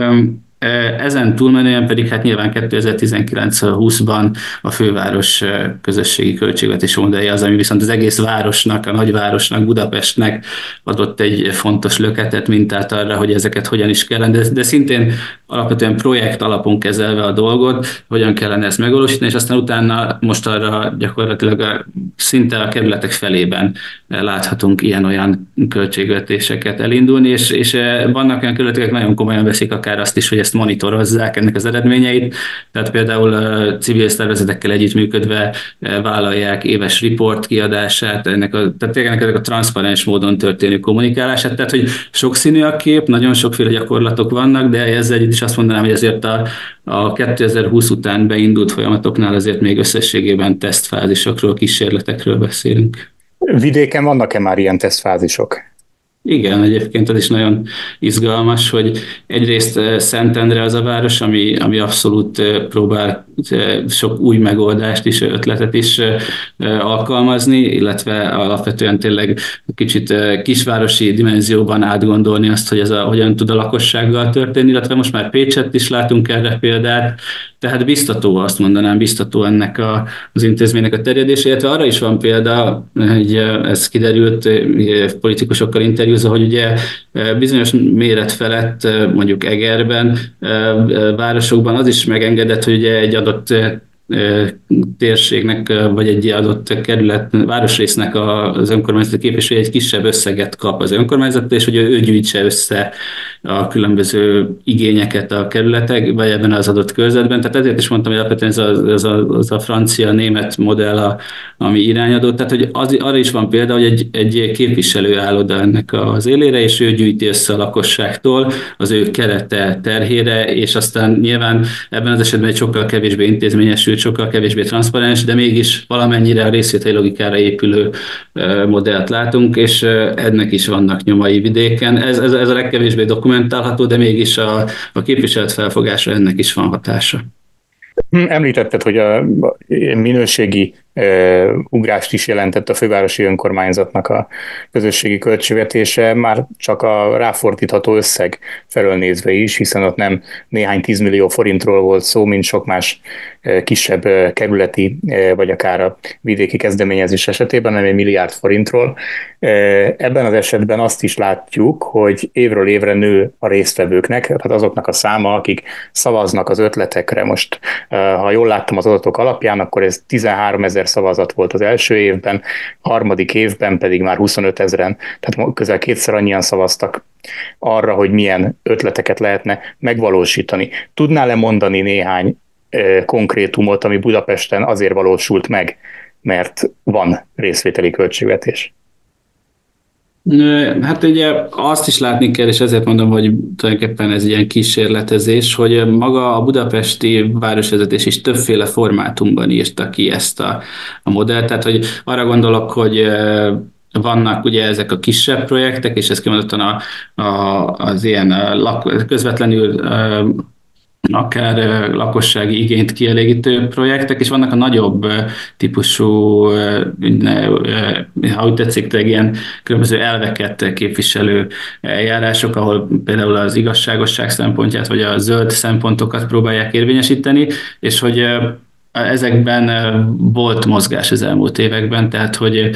ezen 0.97 1.35
túlmenően 1.35 1.87
pedig 1.87 2.07
hát 2.07 2.23
nyilván 2.23 2.51
2019-20-ban 2.53 4.35
a 4.61 4.71
főváros 4.71 5.43
közösségi 5.81 6.33
költségvetés 6.33 6.95
modellje 6.95 7.33
az, 7.33 7.43
ami 7.43 7.55
viszont 7.55 7.81
az 7.81 7.89
egész 7.89 8.19
városnak, 8.19 8.85
a 8.85 8.91
nagyvárosnak, 8.91 9.65
Budapestnek 9.65 10.45
adott 10.83 11.19
egy 11.19 11.49
fontos 11.51 11.97
löketet, 11.97 12.47
mintát 12.47 12.91
arra, 12.91 13.17
hogy 13.17 13.33
ezeket 13.33 13.67
hogyan 13.67 13.89
is 13.89 14.05
kellene, 14.05 14.37
de, 14.37 14.49
de 14.49 14.63
szintén 14.63 15.13
alapvetően 15.47 15.95
projekt 15.95 16.41
alapon 16.41 16.79
kezelve 16.79 17.23
a 17.23 17.31
dolgot, 17.31 18.03
hogyan 18.07 18.33
kellene 18.33 18.65
ezt 18.65 18.77
megvalósítani, 18.77 19.29
és 19.29 19.35
aztán 19.35 19.57
utána 19.57 20.17
most 20.21 20.47
arra 20.47 20.95
gyakorlatilag 20.97 21.59
a, 21.59 21.85
szinte 22.15 22.57
a 22.57 22.67
kerületek 22.67 23.11
felében 23.11 23.75
láthatunk 24.07 24.81
ilyen-olyan 24.81 25.51
költségvetéseket 25.69 26.79
elindulni, 26.79 27.29
és, 27.29 27.49
és 27.49 27.77
vannak 28.11 28.41
olyan 28.41 28.55
kerületek, 28.55 28.91
nagyon 28.91 29.15
komolyan 29.15 29.43
veszik 29.43 29.71
akár 29.71 29.99
azt 29.99 30.17
is, 30.17 30.29
hogy 30.29 30.37
ezt 30.49 30.57
monitorozzák 30.57 31.37
ennek 31.37 31.55
az 31.55 31.65
eredményeit, 31.65 32.35
tehát 32.71 32.91
például 32.91 33.31
civil 33.77 34.09
szervezetekkel 34.09 34.71
együttműködve 34.71 35.55
vállalják 35.79 36.63
éves 36.63 37.01
riport 37.01 37.47
kiadását, 37.47 38.27
ennek 38.27 38.53
a, 38.53 38.73
tehát 38.77 38.97
ennek 38.97 39.35
a 39.35 39.41
transzparens 39.41 40.03
módon 40.03 40.37
történő 40.37 40.79
kommunikálását, 40.79 41.55
tehát 41.55 41.71
hogy 41.71 41.89
sokszínű 42.11 42.61
a 42.61 42.75
kép, 42.75 43.07
nagyon 43.07 43.33
sokféle 43.33 43.69
gyakorlatok 43.69 44.31
vannak, 44.31 44.69
de 44.69 44.83
ezzel 44.83 45.17
együtt 45.17 45.31
is 45.31 45.41
azt 45.41 45.57
mondanám, 45.57 45.83
hogy 45.83 45.91
ezért 45.91 46.25
a, 46.25 46.47
a 46.83 47.13
2020 47.13 47.89
után 47.89 48.27
beindult 48.27 48.71
folyamatoknál 48.71 49.33
azért 49.33 49.61
még 49.61 49.77
összességében 49.77 50.59
tesztfázisokról, 50.59 51.53
kísérletekről 51.53 52.35
beszélünk. 52.35 53.11
Vidéken 53.37 54.03
vannak-e 54.03 54.39
már 54.39 54.57
ilyen 54.57 54.77
tesztfázisok? 54.77 55.68
Igen, 56.23 56.63
egyébként 56.63 57.09
ez 57.09 57.17
is 57.17 57.27
nagyon 57.27 57.67
izgalmas, 57.99 58.69
hogy 58.69 58.99
egyrészt 59.27 59.79
Szentendre 59.97 60.61
az 60.61 60.73
a 60.73 60.81
város, 60.81 61.21
ami, 61.21 61.55
ami 61.55 61.79
abszolút 61.79 62.41
próbál 62.69 63.27
sok 63.87 64.19
új 64.19 64.37
megoldást 64.37 65.05
is, 65.05 65.21
ötletet 65.21 65.73
is 65.73 66.01
alkalmazni, 66.79 67.59
illetve 67.59 68.21
alapvetően 68.21 68.99
tényleg 68.99 69.39
kicsit 69.75 70.13
kisvárosi 70.43 71.13
dimenzióban 71.13 71.83
átgondolni 71.83 72.49
azt, 72.49 72.69
hogy 72.69 72.79
ez 72.79 72.89
a, 72.89 73.01
hogyan 73.01 73.35
tud 73.35 73.49
a 73.49 73.55
lakossággal 73.55 74.29
történni, 74.29 74.69
illetve 74.69 74.95
most 74.95 75.11
már 75.11 75.29
Pécset 75.29 75.73
is 75.73 75.89
látunk 75.89 76.27
erre 76.27 76.57
példát, 76.59 77.19
tehát 77.59 77.85
biztató, 77.85 78.35
azt 78.35 78.59
mondanám, 78.59 78.97
biztató 78.97 79.43
ennek 79.43 79.77
a, 79.77 80.07
az 80.33 80.43
intézménynek 80.43 80.93
a 80.93 81.01
terjedése, 81.01 81.49
illetve 81.49 81.69
arra 81.69 81.85
is 81.85 81.99
van 81.99 82.19
példa, 82.19 82.85
hogy 82.93 83.35
ez 83.63 83.89
kiderült 83.89 84.49
politikusokkal 85.19 85.81
interjúzva, 85.81 86.29
hogy 86.29 86.41
ugye 86.41 86.73
bizonyos 87.39 87.71
méret 87.93 88.31
felett, 88.31 88.87
mondjuk 89.13 89.45
Egerben, 89.45 90.17
városokban 91.15 91.75
az 91.75 91.87
is 91.87 92.05
megengedett, 92.05 92.63
hogy 92.63 92.73
ugye 92.73 92.99
egy 92.99 93.15
adott 93.15 93.28
dat 93.31 93.79
térségnek, 94.97 95.73
vagy 95.93 96.07
egy 96.07 96.27
adott 96.27 96.81
kerület, 96.81 97.29
városrésznek 97.45 98.15
az 98.15 98.69
önkormányzati 98.69 99.17
képviselő 99.17 99.59
egy 99.59 99.69
kisebb 99.69 100.05
összeget 100.05 100.55
kap 100.55 100.81
az 100.81 100.91
önkormányzat, 100.91 101.51
és 101.51 101.65
hogy 101.65 101.75
ő 101.75 101.99
gyűjtse 101.99 102.43
össze 102.43 102.93
a 103.41 103.67
különböző 103.67 104.49
igényeket 104.63 105.31
a 105.31 105.47
kerületek, 105.47 106.13
vagy 106.13 106.29
ebben 106.29 106.51
az 106.51 106.67
adott 106.67 106.91
körzetben. 106.91 107.41
Tehát 107.41 107.55
ezért 107.55 107.79
is 107.79 107.87
mondtam, 107.87 108.11
hogy 108.11 108.21
alapvetően 108.21 108.51
ez 108.51 108.57
a, 108.57 108.91
ez 108.91 109.03
a, 109.03 109.27
az 109.27 109.51
a 109.51 109.59
francia-német 109.59 110.57
modell, 110.57 110.97
a, 110.97 111.17
ami 111.57 111.79
irányadott. 111.79 112.35
Tehát, 112.35 112.51
hogy 112.51 112.69
az, 112.71 112.97
arra 112.99 113.17
is 113.17 113.31
van 113.31 113.49
példa, 113.49 113.73
hogy 113.73 113.83
egy, 113.83 114.07
egy 114.11 114.51
képviselő 114.51 115.19
áll 115.19 115.35
oda 115.35 115.59
ennek 115.59 115.93
az 115.93 116.25
élére, 116.25 116.61
és 116.61 116.79
ő 116.79 116.91
gyűjti 116.91 117.27
össze 117.27 117.53
a 117.53 117.57
lakosságtól 117.57 118.51
az 118.77 118.91
ő 118.91 119.11
kerete 119.11 119.79
terhére, 119.83 120.53
és 120.53 120.75
aztán 120.75 121.17
nyilván 121.21 121.65
ebben 121.89 122.11
az 122.11 122.19
esetben 122.19 122.49
egy 122.49 122.55
sokkal 122.55 122.85
kevésbé 122.85 123.25
intézményesült, 123.25 123.98
sokkal 123.99 124.27
kevésbé 124.27 124.63
transzparens, 124.63 125.23
de 125.23 125.33
mégis 125.33 125.85
valamennyire 125.87 126.45
a 126.45 126.49
részvételi 126.49 126.95
logikára 126.95 127.37
épülő 127.37 127.89
modellt 128.67 129.09
látunk, 129.09 129.55
és 129.55 129.83
ennek 130.15 130.51
is 130.51 130.67
vannak 130.67 131.03
nyomai 131.03 131.39
vidéken. 131.39 131.97
Ez, 131.97 132.19
ez, 132.19 132.33
ez 132.33 132.49
a 132.49 132.53
legkevésbé 132.53 133.03
dokumentálható, 133.03 133.85
de 133.85 133.97
mégis 133.97 134.37
a, 134.37 134.65
a 134.93 135.01
képviselet 135.01 135.51
felfogása 135.51 136.11
ennek 136.11 136.39
is 136.39 136.53
van 136.53 136.67
hatása. 136.67 137.19
Hm, 138.09 138.25
említetted, 138.27 138.83
hogy 138.83 138.97
a 138.97 139.25
minőségi 139.95 140.73
ugrást 141.69 142.13
is 142.13 142.27
jelentett 142.27 142.69
a 142.69 142.73
fővárosi 142.73 143.23
önkormányzatnak 143.23 144.07
a 144.07 144.27
közösségi 144.71 145.17
költségvetése, 145.17 146.13
már 146.13 146.45
csak 146.57 146.81
a 146.81 147.17
ráfordítható 147.17 147.95
összeg 147.95 148.39
felől 148.67 148.95
nézve 148.95 149.31
is, 149.31 149.57
hiszen 149.57 149.83
ott 149.83 149.95
nem 149.95 150.23
néhány 150.47 150.81
tízmillió 150.81 151.27
forintról 151.27 151.81
volt 151.81 152.03
szó, 152.03 152.25
mint 152.25 152.43
sok 152.43 152.65
más 152.65 153.01
kisebb 153.63 154.33
kerületi, 154.33 154.99
vagy 155.35 155.49
akár 155.49 155.81
a 155.81 155.97
vidéki 156.21 156.57
kezdeményezés 156.57 157.27
esetében, 157.27 157.73
hanem 157.73 157.87
egy 157.87 157.95
milliárd 157.95 158.31
forintról. 158.31 158.97
Ebben 159.39 160.25
az 160.25 160.33
esetben 160.33 160.79
azt 160.79 161.03
is 161.03 161.17
látjuk, 161.17 161.83
hogy 161.83 162.29
évről 162.33 162.67
évre 162.67 162.93
nő 162.93 163.33
a 163.39 163.47
résztvevőknek, 163.47 164.25
tehát 164.25 164.51
azoknak 164.51 164.87
a 164.87 164.91
száma, 164.91 165.33
akik 165.33 165.61
szavaznak 165.91 166.49
az 166.49 166.59
ötletekre. 166.59 167.23
Most, 167.23 167.59
ha 167.89 168.31
jól 168.31 168.47
láttam 168.47 168.77
az 168.77 168.85
adatok 168.85 169.17
alapján, 169.17 169.59
akkor 169.59 169.83
ez 169.83 170.03
13 170.07 170.63
ezer 170.63 170.78
szavazat 170.85 171.31
volt 171.31 171.53
az 171.53 171.61
első 171.61 171.97
évben, 171.97 172.41
harmadik 172.81 173.33
évben 173.33 173.77
pedig 173.77 174.01
már 174.01 174.17
25 174.17 174.59
ezeren, 174.59 174.97
tehát 175.19 175.53
közel 175.53 175.77
kétszer 175.77 176.13
annyian 176.13 176.41
szavaztak 176.41 177.05
arra, 177.59 177.93
hogy 177.93 178.11
milyen 178.11 178.59
ötleteket 178.63 179.19
lehetne 179.19 179.59
megvalósítani. 179.79 180.69
Tudnál-e 180.93 181.35
mondani 181.35 181.81
néhány 181.81 182.37
konkrétumot, 183.05 183.83
ami 183.83 183.97
Budapesten 183.97 184.63
azért 184.63 184.93
valósult 184.93 185.47
meg, 185.47 185.77
mert 186.21 186.61
van 186.83 187.27
részvételi 187.35 187.89
költségvetés? 187.89 188.73
Hát 190.81 191.03
ugye 191.03 191.33
azt 191.49 191.87
is 191.87 191.99
látni 191.99 192.31
kell, 192.31 192.47
és 192.47 192.59
ezért 192.59 192.85
mondom, 192.85 193.09
hogy 193.09 193.33
tulajdonképpen 193.55 194.11
ez 194.11 194.25
ilyen 194.25 194.47
kísérletezés, 194.47 195.55
hogy 195.55 195.87
maga 195.87 196.35
a 196.35 196.43
budapesti 196.43 197.31
városvezetés 197.33 198.05
is 198.05 198.21
többféle 198.21 198.65
formátumban 198.65 199.49
írta 199.49 199.89
ki 199.89 200.09
ezt 200.09 200.39
a, 200.39 200.61
a 201.03 201.09
modellt. 201.09 201.45
Tehát, 201.45 201.63
hogy 201.63 201.85
arra 202.03 202.25
gondolok, 202.25 202.71
hogy 202.71 203.07
vannak 203.91 204.45
ugye 204.45 204.63
ezek 204.63 204.91
a 204.91 204.99
kisebb 204.99 205.45
projektek, 205.45 205.97
és 205.97 206.09
ez 206.09 206.21
kimondottan 206.21 206.59
a, 206.59 206.81
a, 207.21 207.67
az 207.77 208.03
ilyen 208.03 208.33
közvetlenül 209.07 209.81
akár 211.11 211.89
lakossági 211.89 212.61
igényt 212.61 212.93
kielégítő 212.93 213.67
projektek, 213.67 214.19
és 214.19 214.29
vannak 214.29 214.51
a 214.51 214.55
nagyobb 214.55 215.07
típusú, 215.57 216.43
ha 218.35 218.45
úgy 218.45 218.53
tetszik, 218.53 218.93
ilyen 218.93 219.35
különböző 219.63 220.01
elveket 220.01 220.73
képviselő 220.73 221.47
eljárások, 221.81 222.55
ahol 222.55 222.87
például 223.05 223.35
az 223.35 223.55
igazságosság 223.55 224.29
szempontját, 224.29 224.87
vagy 224.87 225.01
a 225.01 225.17
zöld 225.17 225.49
szempontokat 225.49 226.25
próbálják 226.27 226.73
érvényesíteni, 226.73 227.47
és 227.79 227.99
hogy 227.99 228.25
ezekben 228.91 229.69
volt 230.33 230.65
mozgás 230.65 231.11
az 231.11 231.21
elmúlt 231.21 231.57
években, 231.57 232.09
tehát 232.09 232.35
hogy 232.35 232.69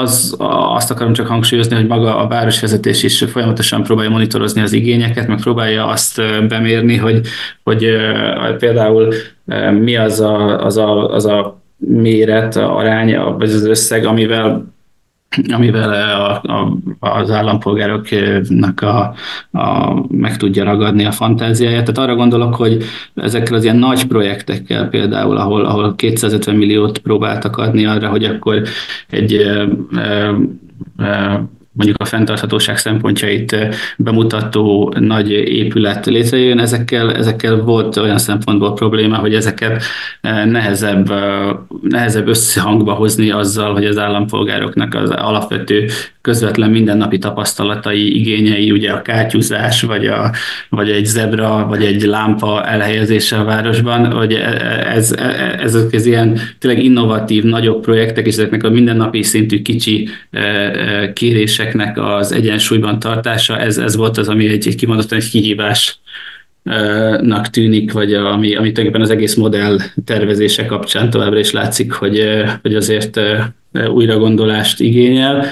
az, 0.00 0.36
azt 0.74 0.90
akarom 0.90 1.12
csak 1.12 1.26
hangsúlyozni, 1.26 1.76
hogy 1.76 1.86
maga 1.86 2.16
a 2.18 2.28
városvezetés 2.28 3.02
is 3.02 3.24
folyamatosan 3.24 3.82
próbálja 3.82 4.10
monitorozni 4.10 4.60
az 4.60 4.72
igényeket, 4.72 5.26
meg 5.26 5.40
próbálja 5.40 5.86
azt 5.86 6.22
bemérni, 6.48 6.96
hogy, 6.96 7.20
hogy 7.62 7.86
például 8.58 9.14
mi 9.80 9.96
az 9.96 10.20
a, 10.20 10.64
az 10.64 10.76
a, 10.76 11.14
az 11.14 11.26
a 11.26 11.60
méret, 11.76 12.56
a 12.56 12.76
aránya, 12.76 13.36
vagy 13.38 13.50
az 13.50 13.66
összeg, 13.66 14.04
amivel 14.04 14.74
amivel 15.52 15.90
a, 15.92 16.52
a, 16.52 16.78
az 16.98 17.30
állampolgároknak 17.30 18.80
a, 18.80 19.14
a, 19.50 19.94
meg 20.08 20.36
tudja 20.36 20.64
ragadni 20.64 21.04
a 21.04 21.12
fantáziáját. 21.12 21.84
Tehát 21.84 22.10
arra 22.10 22.18
gondolok, 22.18 22.54
hogy 22.54 22.84
ezekkel 23.14 23.54
az 23.54 23.64
ilyen 23.64 23.76
nagy 23.76 24.06
projektekkel 24.06 24.88
például, 24.88 25.36
ahol, 25.36 25.64
ahol 25.64 25.94
250 25.94 26.54
milliót 26.54 26.98
próbáltak 26.98 27.56
adni 27.56 27.86
arra, 27.86 28.08
hogy 28.08 28.24
akkor 28.24 28.62
egy 29.08 29.32
e, 29.32 29.68
e, 30.98 31.42
mondjuk 31.72 32.00
a 32.00 32.04
fenntarthatóság 32.04 32.78
szempontjait 32.78 33.56
bemutató 33.96 34.94
nagy 34.98 35.30
épület 35.30 36.06
létrejön, 36.06 36.58
ezekkel, 36.58 37.14
ezekkel 37.14 37.56
volt 37.56 37.96
olyan 37.96 38.18
szempontból 38.18 38.74
probléma, 38.74 39.16
hogy 39.16 39.34
ezeket 39.34 39.82
nehezebb, 40.44 41.12
nehezebb 41.82 42.28
összehangba 42.28 42.92
hozni 42.92 43.30
azzal, 43.30 43.72
hogy 43.72 43.84
az 43.84 43.98
állampolgároknak 43.98 44.94
az 44.94 45.10
alapvető 45.10 45.88
közvetlen 46.20 46.70
mindennapi 46.70 47.18
tapasztalatai, 47.18 48.18
igényei, 48.18 48.70
ugye 48.70 48.92
a 48.92 49.02
kátyúzás, 49.02 49.82
vagy, 49.82 50.06
a, 50.06 50.32
vagy 50.68 50.90
egy 50.90 51.04
zebra, 51.04 51.66
vagy 51.68 51.84
egy 51.84 52.02
lámpa 52.02 52.64
elhelyezése 52.66 53.36
a 53.36 53.44
városban, 53.44 54.12
hogy 54.12 54.32
e, 54.32 54.38
e, 54.38 54.92
ez, 54.94 55.12
e, 55.12 55.58
ezek 55.62 55.92
az 55.92 56.06
ilyen 56.06 56.40
tényleg 56.58 56.84
innovatív, 56.84 57.44
nagyobb 57.44 57.82
projektek, 57.82 58.26
és 58.26 58.32
ezeknek 58.32 58.64
a 58.64 58.70
mindennapi 58.70 59.22
szintű 59.22 59.62
kicsi 59.62 60.08
kéréseknek 61.60 61.98
az 61.98 62.32
egyensúlyban 62.32 62.98
tartása, 62.98 63.58
ez, 63.58 63.78
ez 63.78 63.96
volt 63.96 64.18
az, 64.18 64.28
ami 64.28 64.48
egy, 64.48 64.66
egy 64.66 64.74
kimondottan 64.74 65.18
egy 65.18 65.30
kihívás 65.30 65.98
nak 67.20 67.50
tűnik, 67.50 67.92
vagy 67.92 68.14
ami, 68.14 68.54
ami 68.54 68.72
tulajdonképpen 68.72 69.00
az 69.00 69.10
egész 69.10 69.34
modell 69.34 69.78
tervezése 70.04 70.66
kapcsán 70.66 71.10
továbbra 71.10 71.38
is 71.38 71.50
látszik, 71.50 71.92
hogy, 71.92 72.22
hogy 72.62 72.74
azért 72.74 73.20
újra 73.88 74.18
gondolást 74.18 74.80
igényel. 74.80 75.46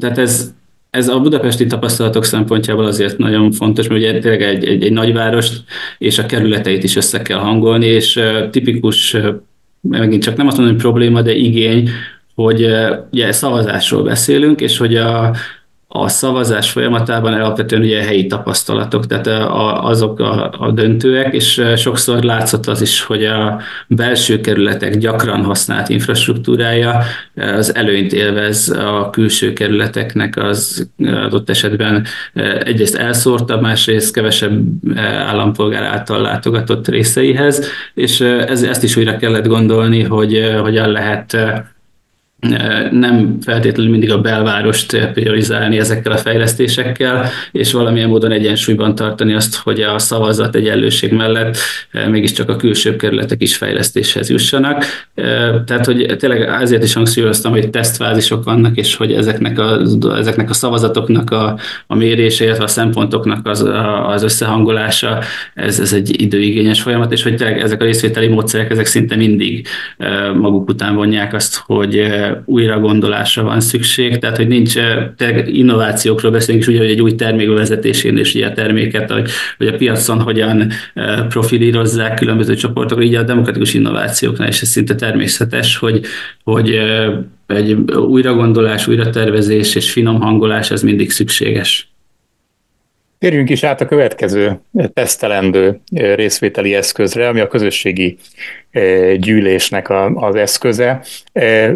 Tehát 0.00 0.18
ez, 0.18 0.54
ez 0.90 1.08
a 1.08 1.20
budapesti 1.20 1.66
tapasztalatok 1.66 2.24
szempontjából 2.24 2.84
azért 2.84 3.18
nagyon 3.18 3.52
fontos, 3.52 3.88
mert 3.88 4.00
ugye 4.00 4.18
tényleg 4.18 4.42
egy, 4.42 4.64
egy, 4.64 4.82
egy 4.82 4.92
nagyvárost 4.92 5.62
és 5.98 6.18
a 6.18 6.26
kerületeit 6.26 6.84
is 6.84 6.96
össze 6.96 7.22
kell 7.22 7.38
hangolni, 7.38 7.86
és 7.86 8.20
tipikus, 8.50 9.16
megint 9.80 10.22
csak 10.22 10.36
nem 10.36 10.46
azt 10.46 10.56
mondom, 10.56 10.74
hogy 10.74 10.84
probléma, 10.84 11.22
de 11.22 11.34
igény, 11.34 11.90
hogy 12.42 12.74
ugye 13.12 13.32
szavazásról 13.32 14.02
beszélünk, 14.02 14.60
és 14.60 14.78
hogy 14.78 14.96
a, 14.96 15.34
a 15.88 16.08
szavazás 16.08 16.70
folyamatában 16.70 17.32
alapvetően 17.32 17.82
ugye 17.82 18.02
helyi 18.02 18.26
tapasztalatok, 18.26 19.06
tehát 19.06 19.26
a, 19.26 19.84
azok 19.84 20.20
a, 20.20 20.50
a 20.58 20.70
döntőek, 20.70 21.34
és 21.34 21.62
sokszor 21.76 22.22
látszott 22.22 22.66
az 22.66 22.80
is, 22.80 23.02
hogy 23.02 23.24
a 23.24 23.60
belső 23.86 24.40
kerületek 24.40 24.98
gyakran 24.98 25.44
használt 25.44 25.88
infrastruktúrája 25.88 27.02
az 27.34 27.74
előnyt 27.74 28.12
élvez 28.12 28.68
a 28.68 29.10
külső 29.10 29.52
kerületeknek 29.52 30.36
az 30.36 30.90
adott 30.98 31.50
esetben 31.50 32.06
egyrészt 32.64 32.96
elszórtabb, 32.96 33.60
másrészt 33.60 34.14
kevesebb 34.14 34.62
állampolgár 34.96 35.82
által 35.82 36.20
látogatott 36.20 36.88
részeihez, 36.88 37.68
és 37.94 38.20
ez, 38.20 38.62
ezt 38.62 38.82
is 38.82 38.96
újra 38.96 39.16
kellett 39.16 39.46
gondolni, 39.46 40.02
hogy 40.02 40.56
hogyan 40.62 40.90
lehet 40.90 41.36
nem 42.90 43.38
feltétlenül 43.40 43.90
mindig 43.90 44.12
a 44.12 44.20
belvárost 44.20 45.08
priorizálni 45.12 45.78
ezekkel 45.78 46.12
a 46.12 46.16
fejlesztésekkel, 46.16 47.30
és 47.52 47.72
valamilyen 47.72 48.08
módon 48.08 48.32
egyensúlyban 48.32 48.94
tartani 48.94 49.34
azt, 49.34 49.56
hogy 49.56 49.80
a 49.80 49.98
szavazat 49.98 50.54
egyenlőség 50.54 51.12
mellett 51.12 51.56
mégiscsak 52.08 52.48
a 52.48 52.56
külső 52.56 52.96
kerületek 52.96 53.42
is 53.42 53.56
fejlesztéshez 53.56 54.30
jussanak. 54.30 54.84
Tehát, 55.64 55.84
hogy 55.84 56.16
tényleg 56.18 56.42
ezért 56.42 56.84
is 56.84 56.92
hangsúlyoztam, 56.92 57.52
hogy 57.52 57.70
tesztfázisok 57.70 58.44
vannak, 58.44 58.76
és 58.76 58.96
hogy 58.96 59.12
ezeknek 59.12 59.58
a, 59.58 59.80
ezeknek 60.16 60.50
a 60.50 60.54
szavazatoknak 60.54 61.30
a, 61.30 61.58
a 61.86 61.94
mérése, 61.94 62.44
illetve 62.44 62.64
a 62.64 62.68
szempontoknak 62.68 63.46
az, 63.46 63.68
az 64.06 64.22
összehangolása, 64.22 65.18
ez, 65.54 65.80
ez 65.80 65.92
egy 65.92 66.22
időigényes 66.22 66.82
folyamat, 66.82 67.12
és 67.12 67.22
hogy 67.22 67.36
tényleg 67.36 67.60
ezek 67.60 67.82
a 67.82 67.84
részvételi 67.84 68.28
módszerek, 68.28 68.70
ezek 68.70 68.86
szinte 68.86 69.16
mindig 69.16 69.66
maguk 70.34 70.68
után 70.68 70.94
vonják 70.94 71.34
azt, 71.34 71.62
hogy 71.66 72.26
újra 72.44 72.80
gondolásra 72.80 73.42
van 73.42 73.60
szükség, 73.60 74.18
tehát 74.18 74.36
hogy 74.36 74.48
nincs 74.48 74.74
innovációkról 75.46 76.30
beszélünk, 76.30 76.62
és 76.62 76.68
ugye, 76.68 76.78
hogy 76.78 76.90
egy 76.90 77.02
új 77.02 77.14
termék 77.14 77.48
vezetésén 77.48 78.16
és 78.16 78.34
ugye 78.34 78.46
a 78.46 78.52
terméket, 78.52 79.10
hogy, 79.10 79.30
hogy 79.58 79.66
a 79.66 79.76
piacon 79.76 80.20
hogyan 80.20 80.70
profilírozzák 81.28 82.14
különböző 82.14 82.54
csoportok, 82.54 83.04
így 83.04 83.14
a 83.14 83.22
demokratikus 83.22 83.74
innovációknál 83.74 84.48
is 84.48 84.60
ez 84.60 84.68
szinte 84.68 84.94
természetes, 84.94 85.76
hogy, 85.76 86.00
hogy 86.44 86.78
egy 87.46 87.72
újragondolás, 87.94 88.86
újratervezés 88.86 89.74
és 89.74 89.92
finom 89.92 90.20
hangolás 90.20 90.70
az 90.70 90.82
mindig 90.82 91.10
szükséges. 91.10 91.87
Térjünk 93.18 93.50
is 93.50 93.62
át 93.62 93.80
a 93.80 93.86
következő 93.86 94.60
tesztelendő 94.92 95.80
részvételi 95.92 96.74
eszközre, 96.74 97.28
ami 97.28 97.40
a 97.40 97.48
közösségi 97.48 98.16
gyűlésnek 99.16 99.90
az 100.14 100.34
eszköze. 100.34 101.04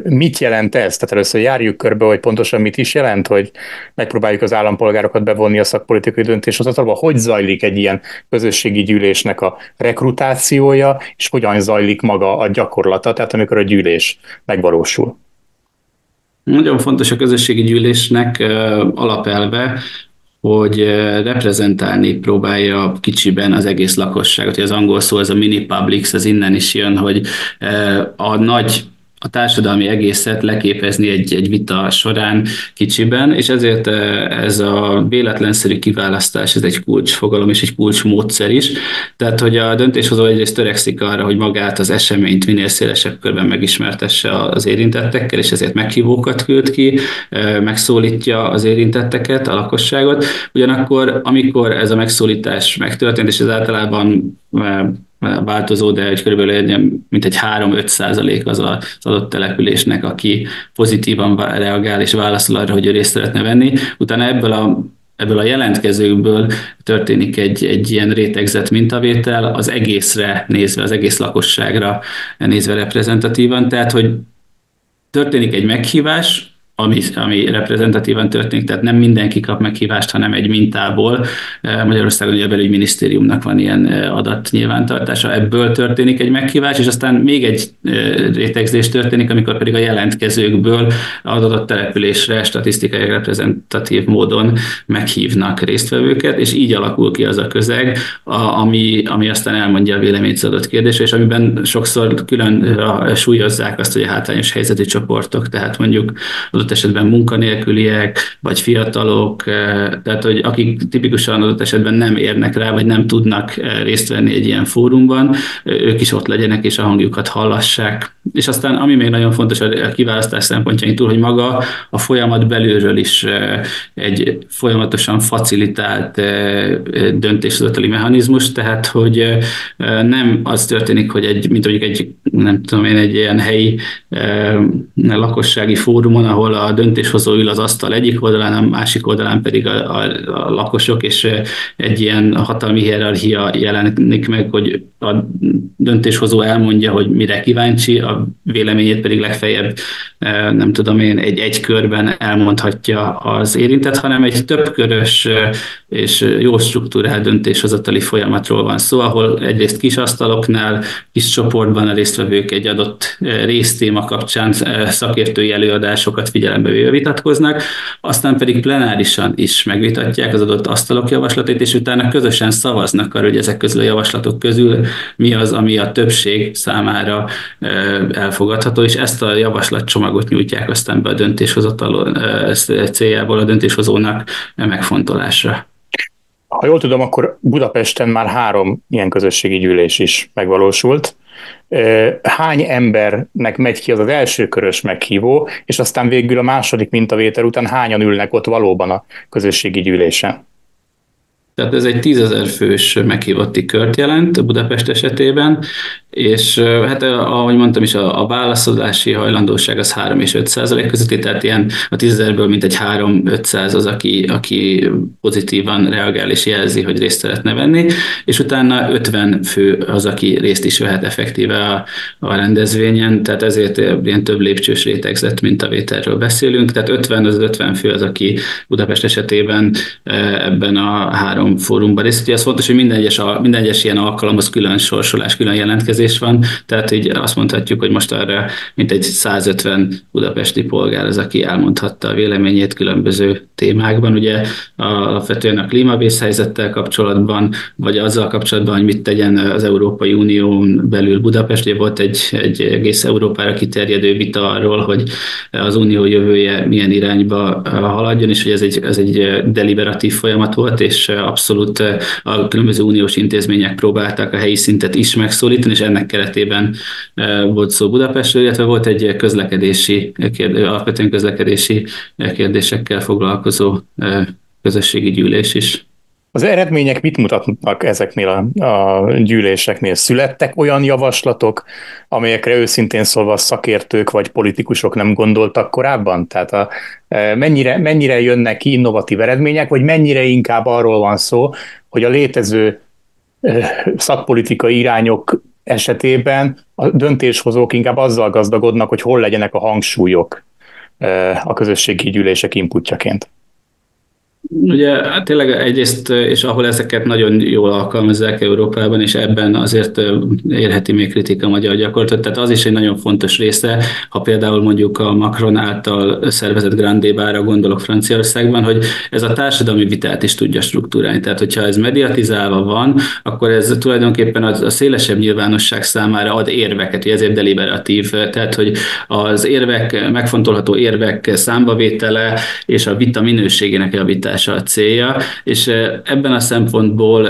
Mit 0.03 0.39
jelent 0.39 0.75
ez? 0.75 0.97
Tehát 0.97 1.13
először 1.13 1.41
járjuk 1.41 1.77
körbe, 1.77 2.05
hogy 2.05 2.21
pontosan 2.21 2.61
mit 2.61 2.77
is 2.77 2.95
jelent, 2.95 3.27
hogy 3.27 3.51
megpróbáljuk 3.95 4.43
az 4.43 4.53
állampolgárokat 4.53 5.25
bevonni 5.25 5.59
a 5.59 5.65
szakpolitikai 5.65 6.25
döntéshozatalba. 6.25 6.93
Hogy 6.93 7.17
zajlik 7.17 7.63
egy 7.63 7.77
ilyen 7.77 8.01
közösségi 8.31 8.83
gyűlésnek 8.83 9.41
a 9.41 9.57
rekrutációja, 9.77 11.01
és 11.17 11.29
hogyan 11.29 11.61
zajlik 11.61 12.01
maga 12.01 12.39
a 12.39 12.49
gyakorlata, 12.49 13.13
tehát 13.13 13.33
amikor 13.33 13.57
a 13.57 13.63
gyűlés 13.63 14.19
megvalósul? 14.45 15.19
Nagyon 16.45 16.79
fontos 16.79 17.11
a 17.11 17.17
közösségi 17.17 17.63
gyűlésnek 17.63 18.39
alapelve, 18.95 19.79
hogy 20.43 20.79
reprezentálni 21.23 22.13
próbálja 22.15 22.93
kicsiben 23.01 23.53
az 23.53 23.67
egész 23.67 23.95
lakosságot. 23.95 24.57
Az 24.57 24.71
angol 24.71 25.01
szó, 25.01 25.19
ez 25.19 25.31
a 25.31 25.35
mini 25.35 25.61
publics, 25.61 26.13
az 26.13 26.25
innen 26.25 26.55
is 26.55 26.75
jön, 26.75 26.97
hogy 26.97 27.27
a 28.17 28.37
nagy 28.37 28.85
a 29.25 29.29
társadalmi 29.29 29.89
egészet 29.89 30.43
leképezni 30.43 31.09
egy, 31.09 31.35
egy 31.35 31.49
vita 31.49 31.91
során 31.91 32.47
kicsiben, 32.75 33.33
és 33.33 33.49
ezért 33.49 33.87
eh, 33.87 34.45
ez 34.45 34.59
a 34.59 35.07
véletlenszerű 35.09 35.79
kiválasztás, 35.79 36.57
ez 36.57 36.63
egy 36.63 36.85
kulcsfogalom 36.85 37.49
és 37.49 37.63
egy 37.63 37.75
kulcsmódszer 37.75 38.51
is. 38.51 38.73
Tehát, 39.17 39.41
hogy 39.41 39.57
a 39.57 39.75
döntéshozó 39.75 40.25
egyrészt 40.25 40.55
törekszik 40.55 41.01
arra, 41.01 41.25
hogy 41.25 41.37
magát 41.37 41.79
az 41.79 41.91
eseményt 41.91 42.47
minél 42.47 42.69
szélesebb 42.69 43.19
körben 43.21 43.47
megismertesse 43.47 44.39
az 44.39 44.67
érintettekkel, 44.67 45.39
és 45.39 45.53
ezért 45.53 45.75
meghívókat 45.75 46.45
küld 46.45 46.71
ki, 46.71 46.99
eh, 47.29 47.61
megszólítja 47.61 48.51
az 48.51 48.65
érintetteket, 48.65 49.49
a 49.49 49.55
lakosságot. 49.55 50.25
Ugyanakkor, 50.55 51.21
amikor 51.25 51.73
ez 51.73 51.91
a 51.91 51.97
megszólítás 51.97 52.77
megtörtént, 52.77 53.29
és 53.29 53.41
ez 53.41 53.49
általában 53.49 54.39
eh, 54.53 54.87
változó, 55.45 55.91
de 55.91 56.09
egy 56.09 56.23
körülbelül 56.23 57.01
mint 57.09 57.25
egy 57.25 57.37
3-5 57.59 57.87
százalék 57.87 58.47
az 58.47 58.59
az 58.59 58.79
adott 59.01 59.31
településnek, 59.31 60.05
aki 60.05 60.47
pozitívan 60.75 61.37
reagál 61.37 62.01
és 62.01 62.13
válaszol 62.13 62.57
arra, 62.57 62.73
hogy 62.73 62.87
ő 62.87 62.91
részt 62.91 63.11
szeretne 63.11 63.43
venni. 63.43 63.73
Utána 63.99 64.25
ebből 64.25 64.53
a 64.53 64.85
ebből 65.17 65.39
a 65.39 65.45
jelentkezőkből 65.45 66.53
történik 66.83 67.37
egy, 67.37 67.65
egy 67.65 67.91
ilyen 67.91 68.11
rétegzett 68.11 68.71
mintavétel 68.71 69.45
az 69.45 69.71
egészre 69.71 70.45
nézve, 70.49 70.83
az 70.83 70.91
egész 70.91 71.19
lakosságra 71.19 72.01
nézve 72.39 72.75
reprezentatívan. 72.75 73.69
Tehát, 73.69 73.93
hogy 73.93 74.15
történik 75.11 75.55
egy 75.55 75.65
meghívás, 75.65 76.52
ami, 76.75 77.01
ami 77.15 77.45
reprezentatívan 77.51 78.29
történik, 78.29 78.67
tehát 78.67 78.83
nem 78.83 78.97
mindenki 78.97 79.41
kap 79.41 79.61
meghívást, 79.61 80.11
hanem 80.11 80.33
egy 80.33 80.49
mintából. 80.49 81.25
Eh, 81.61 81.85
Magyarországon 81.85 82.35
ugye 82.35 82.45
a 82.45 82.49
belügyminisztériumnak 82.49 83.43
van 83.43 83.59
ilyen 83.59 83.87
eh, 83.87 84.17
adatnyilvántartása, 84.17 85.35
ebből 85.35 85.73
történik 85.73 86.21
egy 86.21 86.31
meghívás, 86.31 86.79
és 86.79 86.87
aztán 86.87 87.15
még 87.15 87.45
egy 87.45 87.63
eh, 87.83 88.15
rétegzés 88.35 88.89
történik, 88.89 89.31
amikor 89.31 89.59
pedig 89.59 89.75
a 89.75 89.79
jelentkezőkből 89.79 90.93
adott 91.23 91.67
településre 91.67 92.43
statisztikai 92.43 93.05
reprezentatív 93.05 94.05
módon 94.05 94.53
meghívnak 94.87 95.61
résztvevőket, 95.61 96.39
és 96.39 96.55
így 96.55 96.73
alakul 96.73 97.13
ki 97.13 97.25
az 97.25 97.39
a 97.39 97.47
közeg, 97.47 97.99
ami, 98.57 99.03
ami 99.07 99.29
aztán 99.29 99.55
elmondja 99.55 99.97
a 99.97 99.99
véleményt 99.99 100.43
adott 100.43 100.69
kérdésre, 100.69 101.05
és 101.05 101.13
amiben 101.13 101.61
sokszor 101.65 102.25
külön 102.25 102.81
súlyozzák 103.15 103.79
azt, 103.79 103.93
hogy 103.93 104.03
a 104.03 104.07
hátrányos 104.07 104.53
helyzetű 104.53 104.85
csoportok, 104.85 105.49
tehát 105.49 105.79
mondjuk 105.79 106.13
adott 106.63 106.77
esetben 106.77 107.07
munkanélküliek, 107.07 108.19
vagy 108.41 108.61
fiatalok, 108.61 109.47
eh, 109.47 109.91
tehát 110.03 110.23
hogy 110.25 110.39
akik 110.39 110.89
tipikusan 110.89 111.43
adott 111.43 111.61
esetben 111.61 111.95
nem 111.95 112.17
érnek 112.17 112.57
rá, 112.57 112.71
vagy 112.71 112.87
nem 112.87 113.07
tudnak 113.07 113.57
eh, 113.57 113.83
részt 113.83 114.09
venni 114.09 114.35
egy 114.35 114.47
ilyen 114.47 114.65
fórumban, 114.65 115.35
eh, 115.65 115.81
ők 115.81 116.01
is 116.01 116.13
ott 116.13 116.27
legyenek, 116.27 116.65
és 116.65 116.79
a 116.79 116.83
hangjukat 116.83 117.29
hallassák. 117.29 118.15
És 118.33 118.49
aztán, 118.49 118.75
ami 118.75 118.95
még 118.95 119.09
nagyon 119.09 119.33
fontos 119.33 119.61
a 119.61 119.93
kiválasztás 119.95 120.45
szempontjain 120.45 120.95
túl, 120.95 121.09
hogy 121.09 121.19
maga 121.19 121.63
a 121.91 121.99
folyamat 121.99 122.47
belülről 122.47 122.97
is 122.97 123.27
egy 123.95 124.39
folyamatosan 124.49 125.21
facilitált 125.21 126.23
döntéshozatali 127.15 127.89
mechanizmus, 127.89 128.53
tehát 128.53 128.87
hogy 128.87 129.39
nem 130.03 130.41
az 130.43 130.67
történik, 130.67 131.11
hogy 131.11 131.25
egy, 131.25 131.51
mint 131.51 131.65
mondjuk 131.65 131.91
egy 131.91 132.15
nem 132.23 132.63
tudom 132.63 132.85
én, 132.85 132.97
egy 132.97 133.15
ilyen 133.15 133.39
helyi 133.39 133.79
lakossági 134.95 135.75
fórumon, 135.75 136.25
ahol 136.25 136.52
a 136.53 136.73
döntéshozó 136.73 137.35
ül 137.35 137.49
az 137.49 137.59
asztal 137.59 137.93
egyik 137.93 138.23
oldalán, 138.23 138.53
a 138.53 138.69
másik 138.69 139.07
oldalán 139.07 139.43
pedig 139.43 139.67
a, 139.67 139.97
a, 139.97 140.03
a 140.27 140.51
lakosok, 140.51 141.03
és 141.03 141.29
egy 141.77 142.01
ilyen 142.01 142.37
hatalmi 142.37 142.81
hierarchia 142.81 143.51
jelenik 143.55 144.29
meg, 144.29 144.51
hogy 144.51 144.83
a 144.99 145.15
döntéshozó 145.77 146.41
elmondja, 146.41 146.93
hogy 146.93 147.11
mire 147.11 147.41
kíváncsi, 147.41 147.99
a 147.99 148.27
véleményét 148.43 149.01
pedig 149.01 149.21
legfeljebb, 149.21 149.77
nem 150.53 150.73
tudom 150.73 150.99
én, 150.99 151.19
egy 151.19 151.39
egy 151.39 151.61
körben 151.61 152.15
elmondhatja 152.19 153.17
az 153.17 153.57
érintett, 153.57 153.97
hanem 153.97 154.25
egy 154.25 154.45
többkörös 154.45 155.29
és 155.89 156.37
jó 156.39 156.59
struktúrált 156.59 157.23
döntéshozatali 157.23 158.01
folyamatról 158.01 158.63
van 158.63 158.79
szó, 158.79 159.01
ahol 159.01 159.39
egyrészt 159.39 159.79
kis 159.79 159.97
asztaloknál, 159.97 160.85
kis 161.13 161.29
csoportban 161.29 161.89
a 161.89 161.95
résztvevők 161.95 162.51
egy 162.51 162.67
adott 162.67 163.17
résztéma 163.45 164.05
kapcsán 164.05 164.53
szakértői 164.87 165.53
előadásokat 165.53 166.31
figyelembe 166.43 166.71
véve 166.71 166.91
vitatkoznak, 166.91 167.63
aztán 168.01 168.37
pedig 168.37 168.61
plenárisan 168.61 169.33
is 169.37 169.63
megvitatják 169.63 170.35
az 170.35 170.41
adott 170.41 170.67
asztalok 170.67 171.11
javaslatét, 171.11 171.61
és 171.61 171.75
utána 171.75 172.09
közösen 172.09 172.51
szavaznak 172.51 173.15
arra, 173.15 173.25
hogy 173.25 173.37
ezek 173.37 173.57
közül 173.57 173.81
a 173.81 173.85
javaslatok 173.85 174.39
közül 174.39 174.85
mi 175.17 175.35
az, 175.35 175.53
ami 175.53 175.79
a 175.79 175.93
többség 175.93 176.55
számára 176.55 177.29
elfogadható, 178.13 178.83
és 178.83 178.95
ezt 178.95 179.23
a 179.23 179.35
javaslatcsomagot 179.35 180.29
nyújtják 180.29 180.71
aztán 180.71 181.03
be 181.03 181.11
a 181.11 181.13
döntéshozatal 181.13 182.13
céljából 182.93 183.39
a 183.39 183.45
döntéshozónak 183.45 184.29
megfontolásra. 184.57 185.67
Ha 186.49 186.67
jól 186.67 186.81
tudom, 186.81 187.01
akkor 187.01 187.39
Budapesten 187.41 188.09
már 188.09 188.27
három 188.27 188.85
ilyen 188.91 189.11
közösségi 189.11 189.59
gyűlés 189.59 189.99
is 189.99 190.31
megvalósult. 190.35 191.17
Hány 192.23 192.63
embernek 192.69 193.57
megy 193.57 193.81
ki 193.81 193.93
az 193.93 193.99
az 193.99 194.07
első 194.07 194.49
körös 194.49 194.81
meghívó, 194.81 195.49
és 195.65 195.79
aztán 195.79 196.09
végül 196.09 196.39
a 196.39 196.43
második 196.43 196.91
mintavétel 196.91 197.45
után 197.45 197.67
hányan 197.67 198.01
ülnek 198.01 198.33
ott 198.33 198.47
valóban 198.47 198.91
a 198.91 199.05
közösségi 199.29 199.81
gyűlésen? 199.81 200.47
Tehát 201.55 201.75
ez 201.75 201.85
egy 201.85 202.01
tízezer 202.01 202.47
fős 202.47 202.99
meghívotti 203.05 203.65
kört 203.65 203.97
jelent 203.97 204.45
Budapest 204.45 204.89
esetében, 204.89 205.65
és 206.13 206.59
hát 206.59 207.03
ahogy 207.03 207.57
mondtam 207.57 207.83
is, 207.83 207.95
a, 207.95 208.23
a 208.23 208.27
válaszadási 208.27 209.13
hajlandóság 209.13 209.79
az 209.79 209.93
3 209.93 210.21
és 210.21 210.35
5 210.35 210.47
százalék 210.47 210.87
közötti, 210.87 211.19
tehát 211.19 211.43
ilyen 211.43 211.71
a 211.89 211.97
tízezerből 211.97 212.49
mint 212.49 212.65
egy 212.65 212.77
3-500 212.97 213.75
az, 213.75 213.87
aki, 213.87 214.25
aki 214.29 214.91
pozitívan 215.21 215.91
reagál 215.91 216.31
és 216.31 216.47
jelzi, 216.47 216.83
hogy 216.83 216.99
részt 216.99 217.19
szeretne 217.19 217.55
venni, 217.55 217.87
és 218.25 218.39
utána 218.39 218.91
50 218.91 219.43
fő 219.43 219.85
az, 219.87 220.07
aki 220.07 220.39
részt 220.39 220.65
is 220.65 220.79
vehet 220.79 221.05
effektíve 221.05 221.59
a, 221.59 221.85
a 222.19 222.35
rendezvényen, 222.35 223.23
tehát 223.23 223.43
ezért 223.43 223.79
ilyen 224.05 224.25
több 224.25 224.41
lépcsős 224.41 224.85
rétegzett 224.85 225.41
mintavételről 225.41 226.17
beszélünk, 226.17 226.73
tehát 226.73 226.89
50 226.89 227.25
az 227.25 227.39
50 227.39 227.75
fő 227.75 227.91
az, 227.91 228.03
aki 228.03 228.39
Budapest 228.69 229.05
esetében 229.05 229.75
ebben 230.39 230.77
a 230.77 231.15
három 231.15 231.57
fórumban 231.57 232.05
részt. 232.05 232.23
Ugye 232.23 232.33
az 232.33 232.43
fontos, 232.43 232.67
hogy 232.67 232.77
minden 232.77 232.97
egyes, 232.97 233.21
minden 233.41 233.63
egyes 233.63 233.85
ilyen 233.85 233.97
alkalomhoz 233.97 234.51
külön 234.51 234.79
sorsolás, 234.79 235.37
külön 235.37 235.55
jelentkezés 235.55 236.01
érzés 236.03 236.19
van, 236.19 236.45
tehát 236.67 236.91
így 236.91 237.11
azt 237.15 237.37
mondhatjuk, 237.37 237.81
hogy 237.81 237.91
most 237.91 238.13
arra 238.13 238.47
mint 238.75 238.93
egy 238.93 239.03
150 239.03 239.93
budapesti 240.13 240.63
polgár 240.63 241.05
az, 241.05 241.19
aki 241.19 241.43
elmondhatta 241.43 242.09
a 242.09 242.15
véleményét 242.15 242.75
különböző 242.75 243.47
témákban, 243.55 244.13
ugye 244.13 244.43
alapvetően 244.77 245.59
a 245.59 245.67
klímavészhelyzettel 245.67 246.71
kapcsolatban, 246.71 247.53
vagy 247.77 247.99
azzal 247.99 248.29
kapcsolatban, 248.29 248.75
hogy 248.75 248.85
mit 248.85 249.03
tegyen 249.03 249.37
az 249.37 249.65
Európai 249.65 250.13
Unión 250.13 250.89
belül 250.89 251.21
Budapest. 251.21 251.67
Ugye 251.67 251.75
volt 251.77 251.99
egy, 251.99 252.19
egy 252.31 252.61
egész 252.61 253.05
Európára 253.05 253.53
kiterjedő 253.53 254.17
vita 254.17 254.51
arról, 254.51 254.79
hogy 254.81 255.03
az 255.51 255.77
unió 255.77 256.05
jövője 256.05 256.67
milyen 256.67 256.91
irányba 256.91 257.63
haladjon, 257.65 258.29
és 258.29 258.43
hogy 258.43 258.53
ez 258.53 258.63
egy, 258.63 258.79
ez 258.83 258.99
egy 258.99 259.43
deliberatív 259.53 260.13
folyamat 260.13 260.55
volt, 260.55 260.81
és 260.81 261.09
abszolút 261.09 261.83
a 262.23 262.49
különböző 262.49 262.83
uniós 262.83 263.17
intézmények 263.17 263.75
próbálták 263.75 264.33
a 264.33 264.37
helyi 264.37 264.57
szintet 264.57 264.95
is 264.95 265.17
megszólítani, 265.17 265.73
és 265.73 265.81
ennek 265.93 266.07
keretében 266.07 266.75
volt 267.53 267.71
szó 267.71 267.91
Budapestről, 267.91 268.43
illetve 268.43 268.65
volt 268.65 268.87
egy 268.87 269.17
közlekedési, 269.17 270.13
alapvetően 270.55 271.11
közlekedési 271.11 271.87
kérdésekkel 272.35 273.01
foglalkozó 273.01 273.79
közösségi 274.63 275.11
gyűlés 275.11 275.55
is. 275.55 275.87
Az 276.35 276.43
eredmények 276.43 277.01
mit 277.01 277.17
mutatnak 277.17 277.85
ezeknél 277.85 278.29
a, 278.29 278.65
a 278.65 279.13
gyűléseknél? 279.19 279.95
Születtek 279.95 280.57
olyan 280.57 280.85
javaslatok, 280.85 281.65
amelyekre 282.09 282.57
őszintén 282.57 283.05
szólva 283.05 283.37
szakértők 283.37 284.11
vagy 284.11 284.29
politikusok 284.29 284.95
nem 284.95 285.15
gondoltak 285.15 285.71
korábban? 285.71 286.27
Tehát 286.27 286.53
a, 286.53 286.69
mennyire, 287.35 287.79
mennyire 287.79 288.21
jönnek 288.21 288.57
ki 288.57 288.73
innovatív 288.73 289.21
eredmények, 289.21 289.69
vagy 289.69 289.83
mennyire 289.83 290.23
inkább 290.23 290.67
arról 290.67 290.99
van 290.99 291.17
szó, 291.17 291.51
hogy 291.89 292.05
a 292.05 292.09
létező 292.09 292.81
szakpolitikai 293.97 294.79
irányok 294.79 295.43
esetében 295.73 296.59
a 296.75 296.91
döntéshozók 296.91 297.73
inkább 297.73 297.97
azzal 297.97 298.31
gazdagodnak, 298.31 298.89
hogy 298.89 299.01
hol 299.01 299.21
legyenek 299.21 299.55
a 299.55 299.59
hangsúlyok 299.59 300.45
a 301.45 301.53
közösségi 301.53 302.11
gyűlések 302.11 302.55
inputjaként. 302.55 303.31
Ugye 304.61 304.91
hát 304.91 305.25
tényleg 305.25 305.51
egyrészt, 305.51 306.11
és 306.11 306.45
ahol 306.45 306.67
ezeket 306.67 307.05
nagyon 307.05 307.41
jól 307.41 307.73
alkalmazzák 307.73 308.41
Európában, 308.41 309.01
és 309.01 309.15
ebben 309.15 309.55
azért 309.55 310.01
érheti 310.49 310.93
még 310.93 311.11
kritika 311.11 311.47
a 311.47 311.49
magyar 311.49 311.75
gyakorlatot, 311.75 312.21
tehát 312.21 312.39
az 312.39 312.51
is 312.51 312.65
egy 312.65 312.73
nagyon 312.73 312.97
fontos 312.97 313.39
része, 313.39 313.85
ha 314.09 314.21
például 314.21 314.63
mondjuk 314.63 314.99
a 314.99 315.13
Macron 315.13 315.57
által 315.57 316.31
szervezett 316.31 316.75
Grand 316.75 317.01
Débára 317.01 317.43
gondolok 317.43 317.81
Franciaországban, 317.81 318.65
hogy 318.65 318.85
ez 319.11 319.23
a 319.23 319.33
társadalmi 319.33 319.85
vitát 319.85 320.23
is 320.23 320.35
tudja 320.35 320.61
struktúrálni. 320.61 321.21
Tehát, 321.21 321.39
hogyha 321.39 321.67
ez 321.67 321.77
mediatizálva 321.77 322.63
van, 322.63 322.95
akkor 323.23 323.51
ez 323.51 323.77
tulajdonképpen 323.81 324.43
a 324.43 324.71
szélesebb 324.71 325.19
nyilvánosság 325.19 325.83
számára 325.83 326.35
ad 326.35 326.49
érveket, 326.49 327.03
hogy 327.03 327.13
ezért 327.13 327.33
deliberatív. 327.33 328.11
Tehát, 328.11 328.55
hogy 328.55 328.77
az 329.07 329.47
érvek, 329.47 330.11
megfontolható 330.11 330.77
érvek 330.77 331.31
számbavétele 331.35 332.39
és 332.67 332.87
a 332.87 332.97
vita 332.97 333.23
minőségének 333.23 333.95
javítása 333.95 334.42
javítása 334.47 334.53
a 334.55 334.63
célja, 334.63 335.17
és 335.45 335.67
ebben 336.05 336.33
a 336.33 336.41
szempontból 336.41 337.25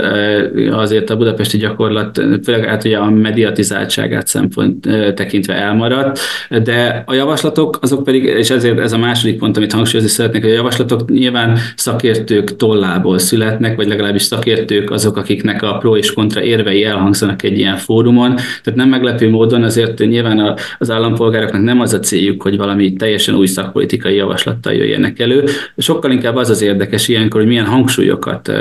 azért 0.71 1.09
a 1.09 1.17
budapesti 1.17 1.57
gyakorlat, 1.57 2.21
főleg 2.43 2.65
hát 2.65 2.83
ugye 2.85 2.97
a 2.97 3.09
mediatizáltságát 3.09 4.27
szempont 4.27 4.87
tekintve 5.15 5.53
elmaradt, 5.53 6.19
de 6.63 7.03
a 7.05 7.13
javaslatok 7.13 7.77
azok 7.81 8.03
pedig, 8.03 8.23
és 8.23 8.49
ezért 8.49 8.79
ez 8.79 8.93
a 8.93 8.97
második 8.97 9.37
pont, 9.37 9.57
amit 9.57 9.73
hangsúlyozni 9.73 10.11
szeretnék, 10.11 10.41
hogy 10.41 10.51
a 10.51 10.55
javaslatok 10.55 11.09
nyilván 11.09 11.57
szakértők 11.75 12.55
tollából 12.55 13.17
születnek, 13.17 13.75
vagy 13.75 13.87
legalábbis 13.87 14.21
szakértők 14.21 14.91
azok, 14.91 15.17
akiknek 15.17 15.63
a 15.63 15.77
pro 15.77 15.97
és 15.97 16.13
kontra 16.13 16.41
érvei 16.41 16.83
elhangzanak 16.83 17.43
egy 17.43 17.57
ilyen 17.57 17.77
fórumon. 17.77 18.35
Tehát 18.35 18.75
nem 18.75 18.89
meglepő 18.89 19.29
módon 19.29 19.63
azért 19.63 19.99
nyilván 19.99 20.57
az 20.79 20.91
állampolgároknak 20.91 21.61
nem 21.61 21.79
az 21.79 21.93
a 21.93 21.99
céljuk, 21.99 22.41
hogy 22.41 22.57
valami 22.57 22.93
teljesen 22.93 23.35
új 23.35 23.45
szakpolitikai 23.45 24.15
javaslattal 24.15 24.73
jöjjenek 24.73 25.19
elő. 25.19 25.43
Sokkal 25.77 26.11
inkább 26.11 26.35
az 26.35 26.49
az 26.49 26.61
érdek, 26.61 26.92
érdekes 26.93 27.07
ilyenkor, 27.07 27.39
hogy 27.39 27.49
milyen 27.49 27.65
hangsúlyokat 27.65 28.51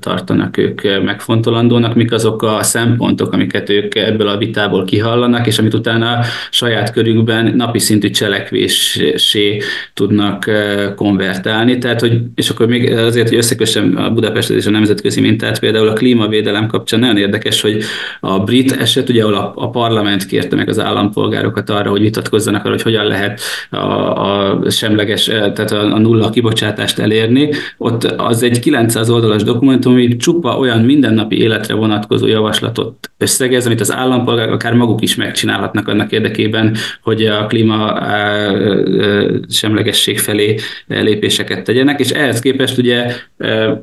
tartanak 0.00 0.56
ők 0.56 1.02
megfontolandónak, 1.04 1.94
mik 1.94 2.12
azok 2.12 2.42
a 2.42 2.62
szempontok, 2.62 3.32
amiket 3.32 3.70
ők 3.70 3.94
ebből 3.94 4.28
a 4.28 4.36
vitából 4.36 4.84
kihallanak, 4.84 5.46
és 5.46 5.58
amit 5.58 5.74
utána 5.74 6.20
saját 6.50 6.92
körükben 6.92 7.56
napi 7.56 7.78
szintű 7.78 8.10
cselekvésé 8.10 9.62
tudnak 9.94 10.50
konvertálni. 10.96 11.78
Tehát, 11.78 12.00
hogy, 12.00 12.20
és 12.34 12.48
akkor 12.48 12.66
még 12.66 12.92
azért, 12.92 13.28
hogy 13.28 13.38
összekössem 13.38 13.94
a 13.96 14.10
Budapestet 14.10 14.56
és 14.56 14.66
a 14.66 14.70
nemzetközi 14.70 15.20
mintát, 15.20 15.60
például 15.60 15.88
a 15.88 15.92
klímavédelem 15.92 16.66
kapcsán 16.66 17.00
nagyon 17.00 17.16
érdekes, 17.16 17.60
hogy 17.60 17.82
a 18.20 18.38
brit 18.38 18.72
eset, 18.72 19.08
ugye 19.08 19.22
ahol 19.22 19.34
a, 19.34 19.52
a 19.54 19.70
parlament 19.70 20.26
kérte 20.26 20.56
meg 20.56 20.68
az 20.68 20.78
állampolgárokat 20.78 21.70
arra, 21.70 21.90
hogy 21.90 22.00
vitatkozzanak 22.00 22.60
arra, 22.60 22.70
hogy 22.70 22.82
hogyan 22.82 23.04
lehet 23.04 23.40
a, 23.70 23.76
a 23.76 24.70
semleges, 24.70 25.24
tehát 25.24 25.72
a, 25.72 25.94
a 25.94 25.98
nulla 25.98 26.30
kibocsátást 26.30 26.98
elérni, 26.98 27.50
ott 27.76 28.04
az 28.04 28.42
egy 28.42 28.58
900 28.58 29.10
oldalas 29.10 29.42
dokumentum, 29.42 29.92
ami 29.92 30.16
csupa 30.16 30.58
olyan 30.58 30.80
mindennapi 30.80 31.40
életre 31.40 31.74
vonatkozó 31.74 32.26
javaslatot 32.26 33.10
összegez, 33.18 33.66
amit 33.66 33.80
az 33.80 33.92
állampolgárok 33.92 34.54
akár 34.54 34.74
maguk 34.74 35.02
is 35.02 35.14
megcsinálhatnak 35.14 35.88
annak 35.88 36.12
érdekében, 36.12 36.76
hogy 37.02 37.26
a 37.26 37.46
klíma 37.46 38.00
semlegesség 39.48 40.18
felé 40.18 40.56
lépéseket 40.86 41.64
tegyenek, 41.64 42.00
és 42.00 42.10
ehhez 42.10 42.40
képest 42.40 42.78
ugye 42.78 43.12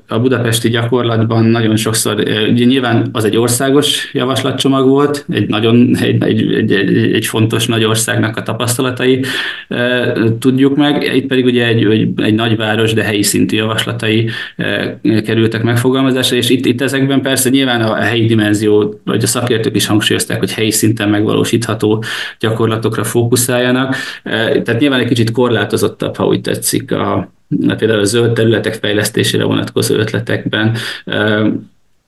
a 0.07 0.19
budapesti 0.19 0.69
gyakorlatban 0.69 1.45
nagyon 1.45 1.75
sokszor, 1.75 2.19
ugye 2.49 2.65
nyilván 2.65 3.09
az 3.11 3.25
egy 3.25 3.37
országos 3.37 4.09
javaslatcsomag 4.13 4.87
volt, 4.87 5.25
egy 5.29 5.47
nagyon, 5.47 5.95
egy, 6.01 6.23
egy, 6.23 6.53
egy, 6.53 7.13
egy, 7.13 7.25
fontos 7.25 7.67
nagy 7.67 7.83
országnak 7.83 8.37
a 8.37 8.43
tapasztalatai 8.43 9.23
tudjuk 10.39 10.75
meg, 10.75 11.15
itt 11.15 11.27
pedig 11.27 11.45
ugye 11.45 11.65
egy, 11.67 11.83
egy, 11.83 12.09
egy 12.15 12.33
nagyváros, 12.33 12.93
de 12.93 13.03
helyi 13.03 13.23
szintű 13.23 13.55
javaslat 13.55 13.74
javaslatai 13.75 14.29
kerültek 15.25 15.63
megfogalmazásra, 15.63 16.35
és 16.35 16.49
itt, 16.49 16.65
itt 16.65 16.81
ezekben 16.81 17.21
persze 17.21 17.49
nyilván 17.49 17.81
a 17.81 17.95
helyi 17.95 18.25
dimenzió, 18.25 18.99
vagy 19.03 19.23
a 19.23 19.27
szakértők 19.27 19.75
is 19.75 19.85
hangsúlyozták, 19.85 20.39
hogy 20.39 20.53
helyi 20.53 20.71
szinten 20.71 21.09
megvalósítható 21.09 22.03
gyakorlatokra 22.39 23.03
fókuszáljanak. 23.03 23.95
Tehát 24.23 24.79
nyilván 24.79 24.99
egy 24.99 25.07
kicsit 25.07 25.31
korlátozottabb, 25.31 26.15
ha 26.15 26.25
úgy 26.25 26.41
tetszik, 26.41 26.91
a, 26.91 27.31
például 27.77 27.99
a 27.99 28.03
zöld 28.03 28.33
területek 28.33 28.73
fejlesztésére 28.73 29.43
vonatkozó 29.43 29.95
ötletekben 29.95 30.75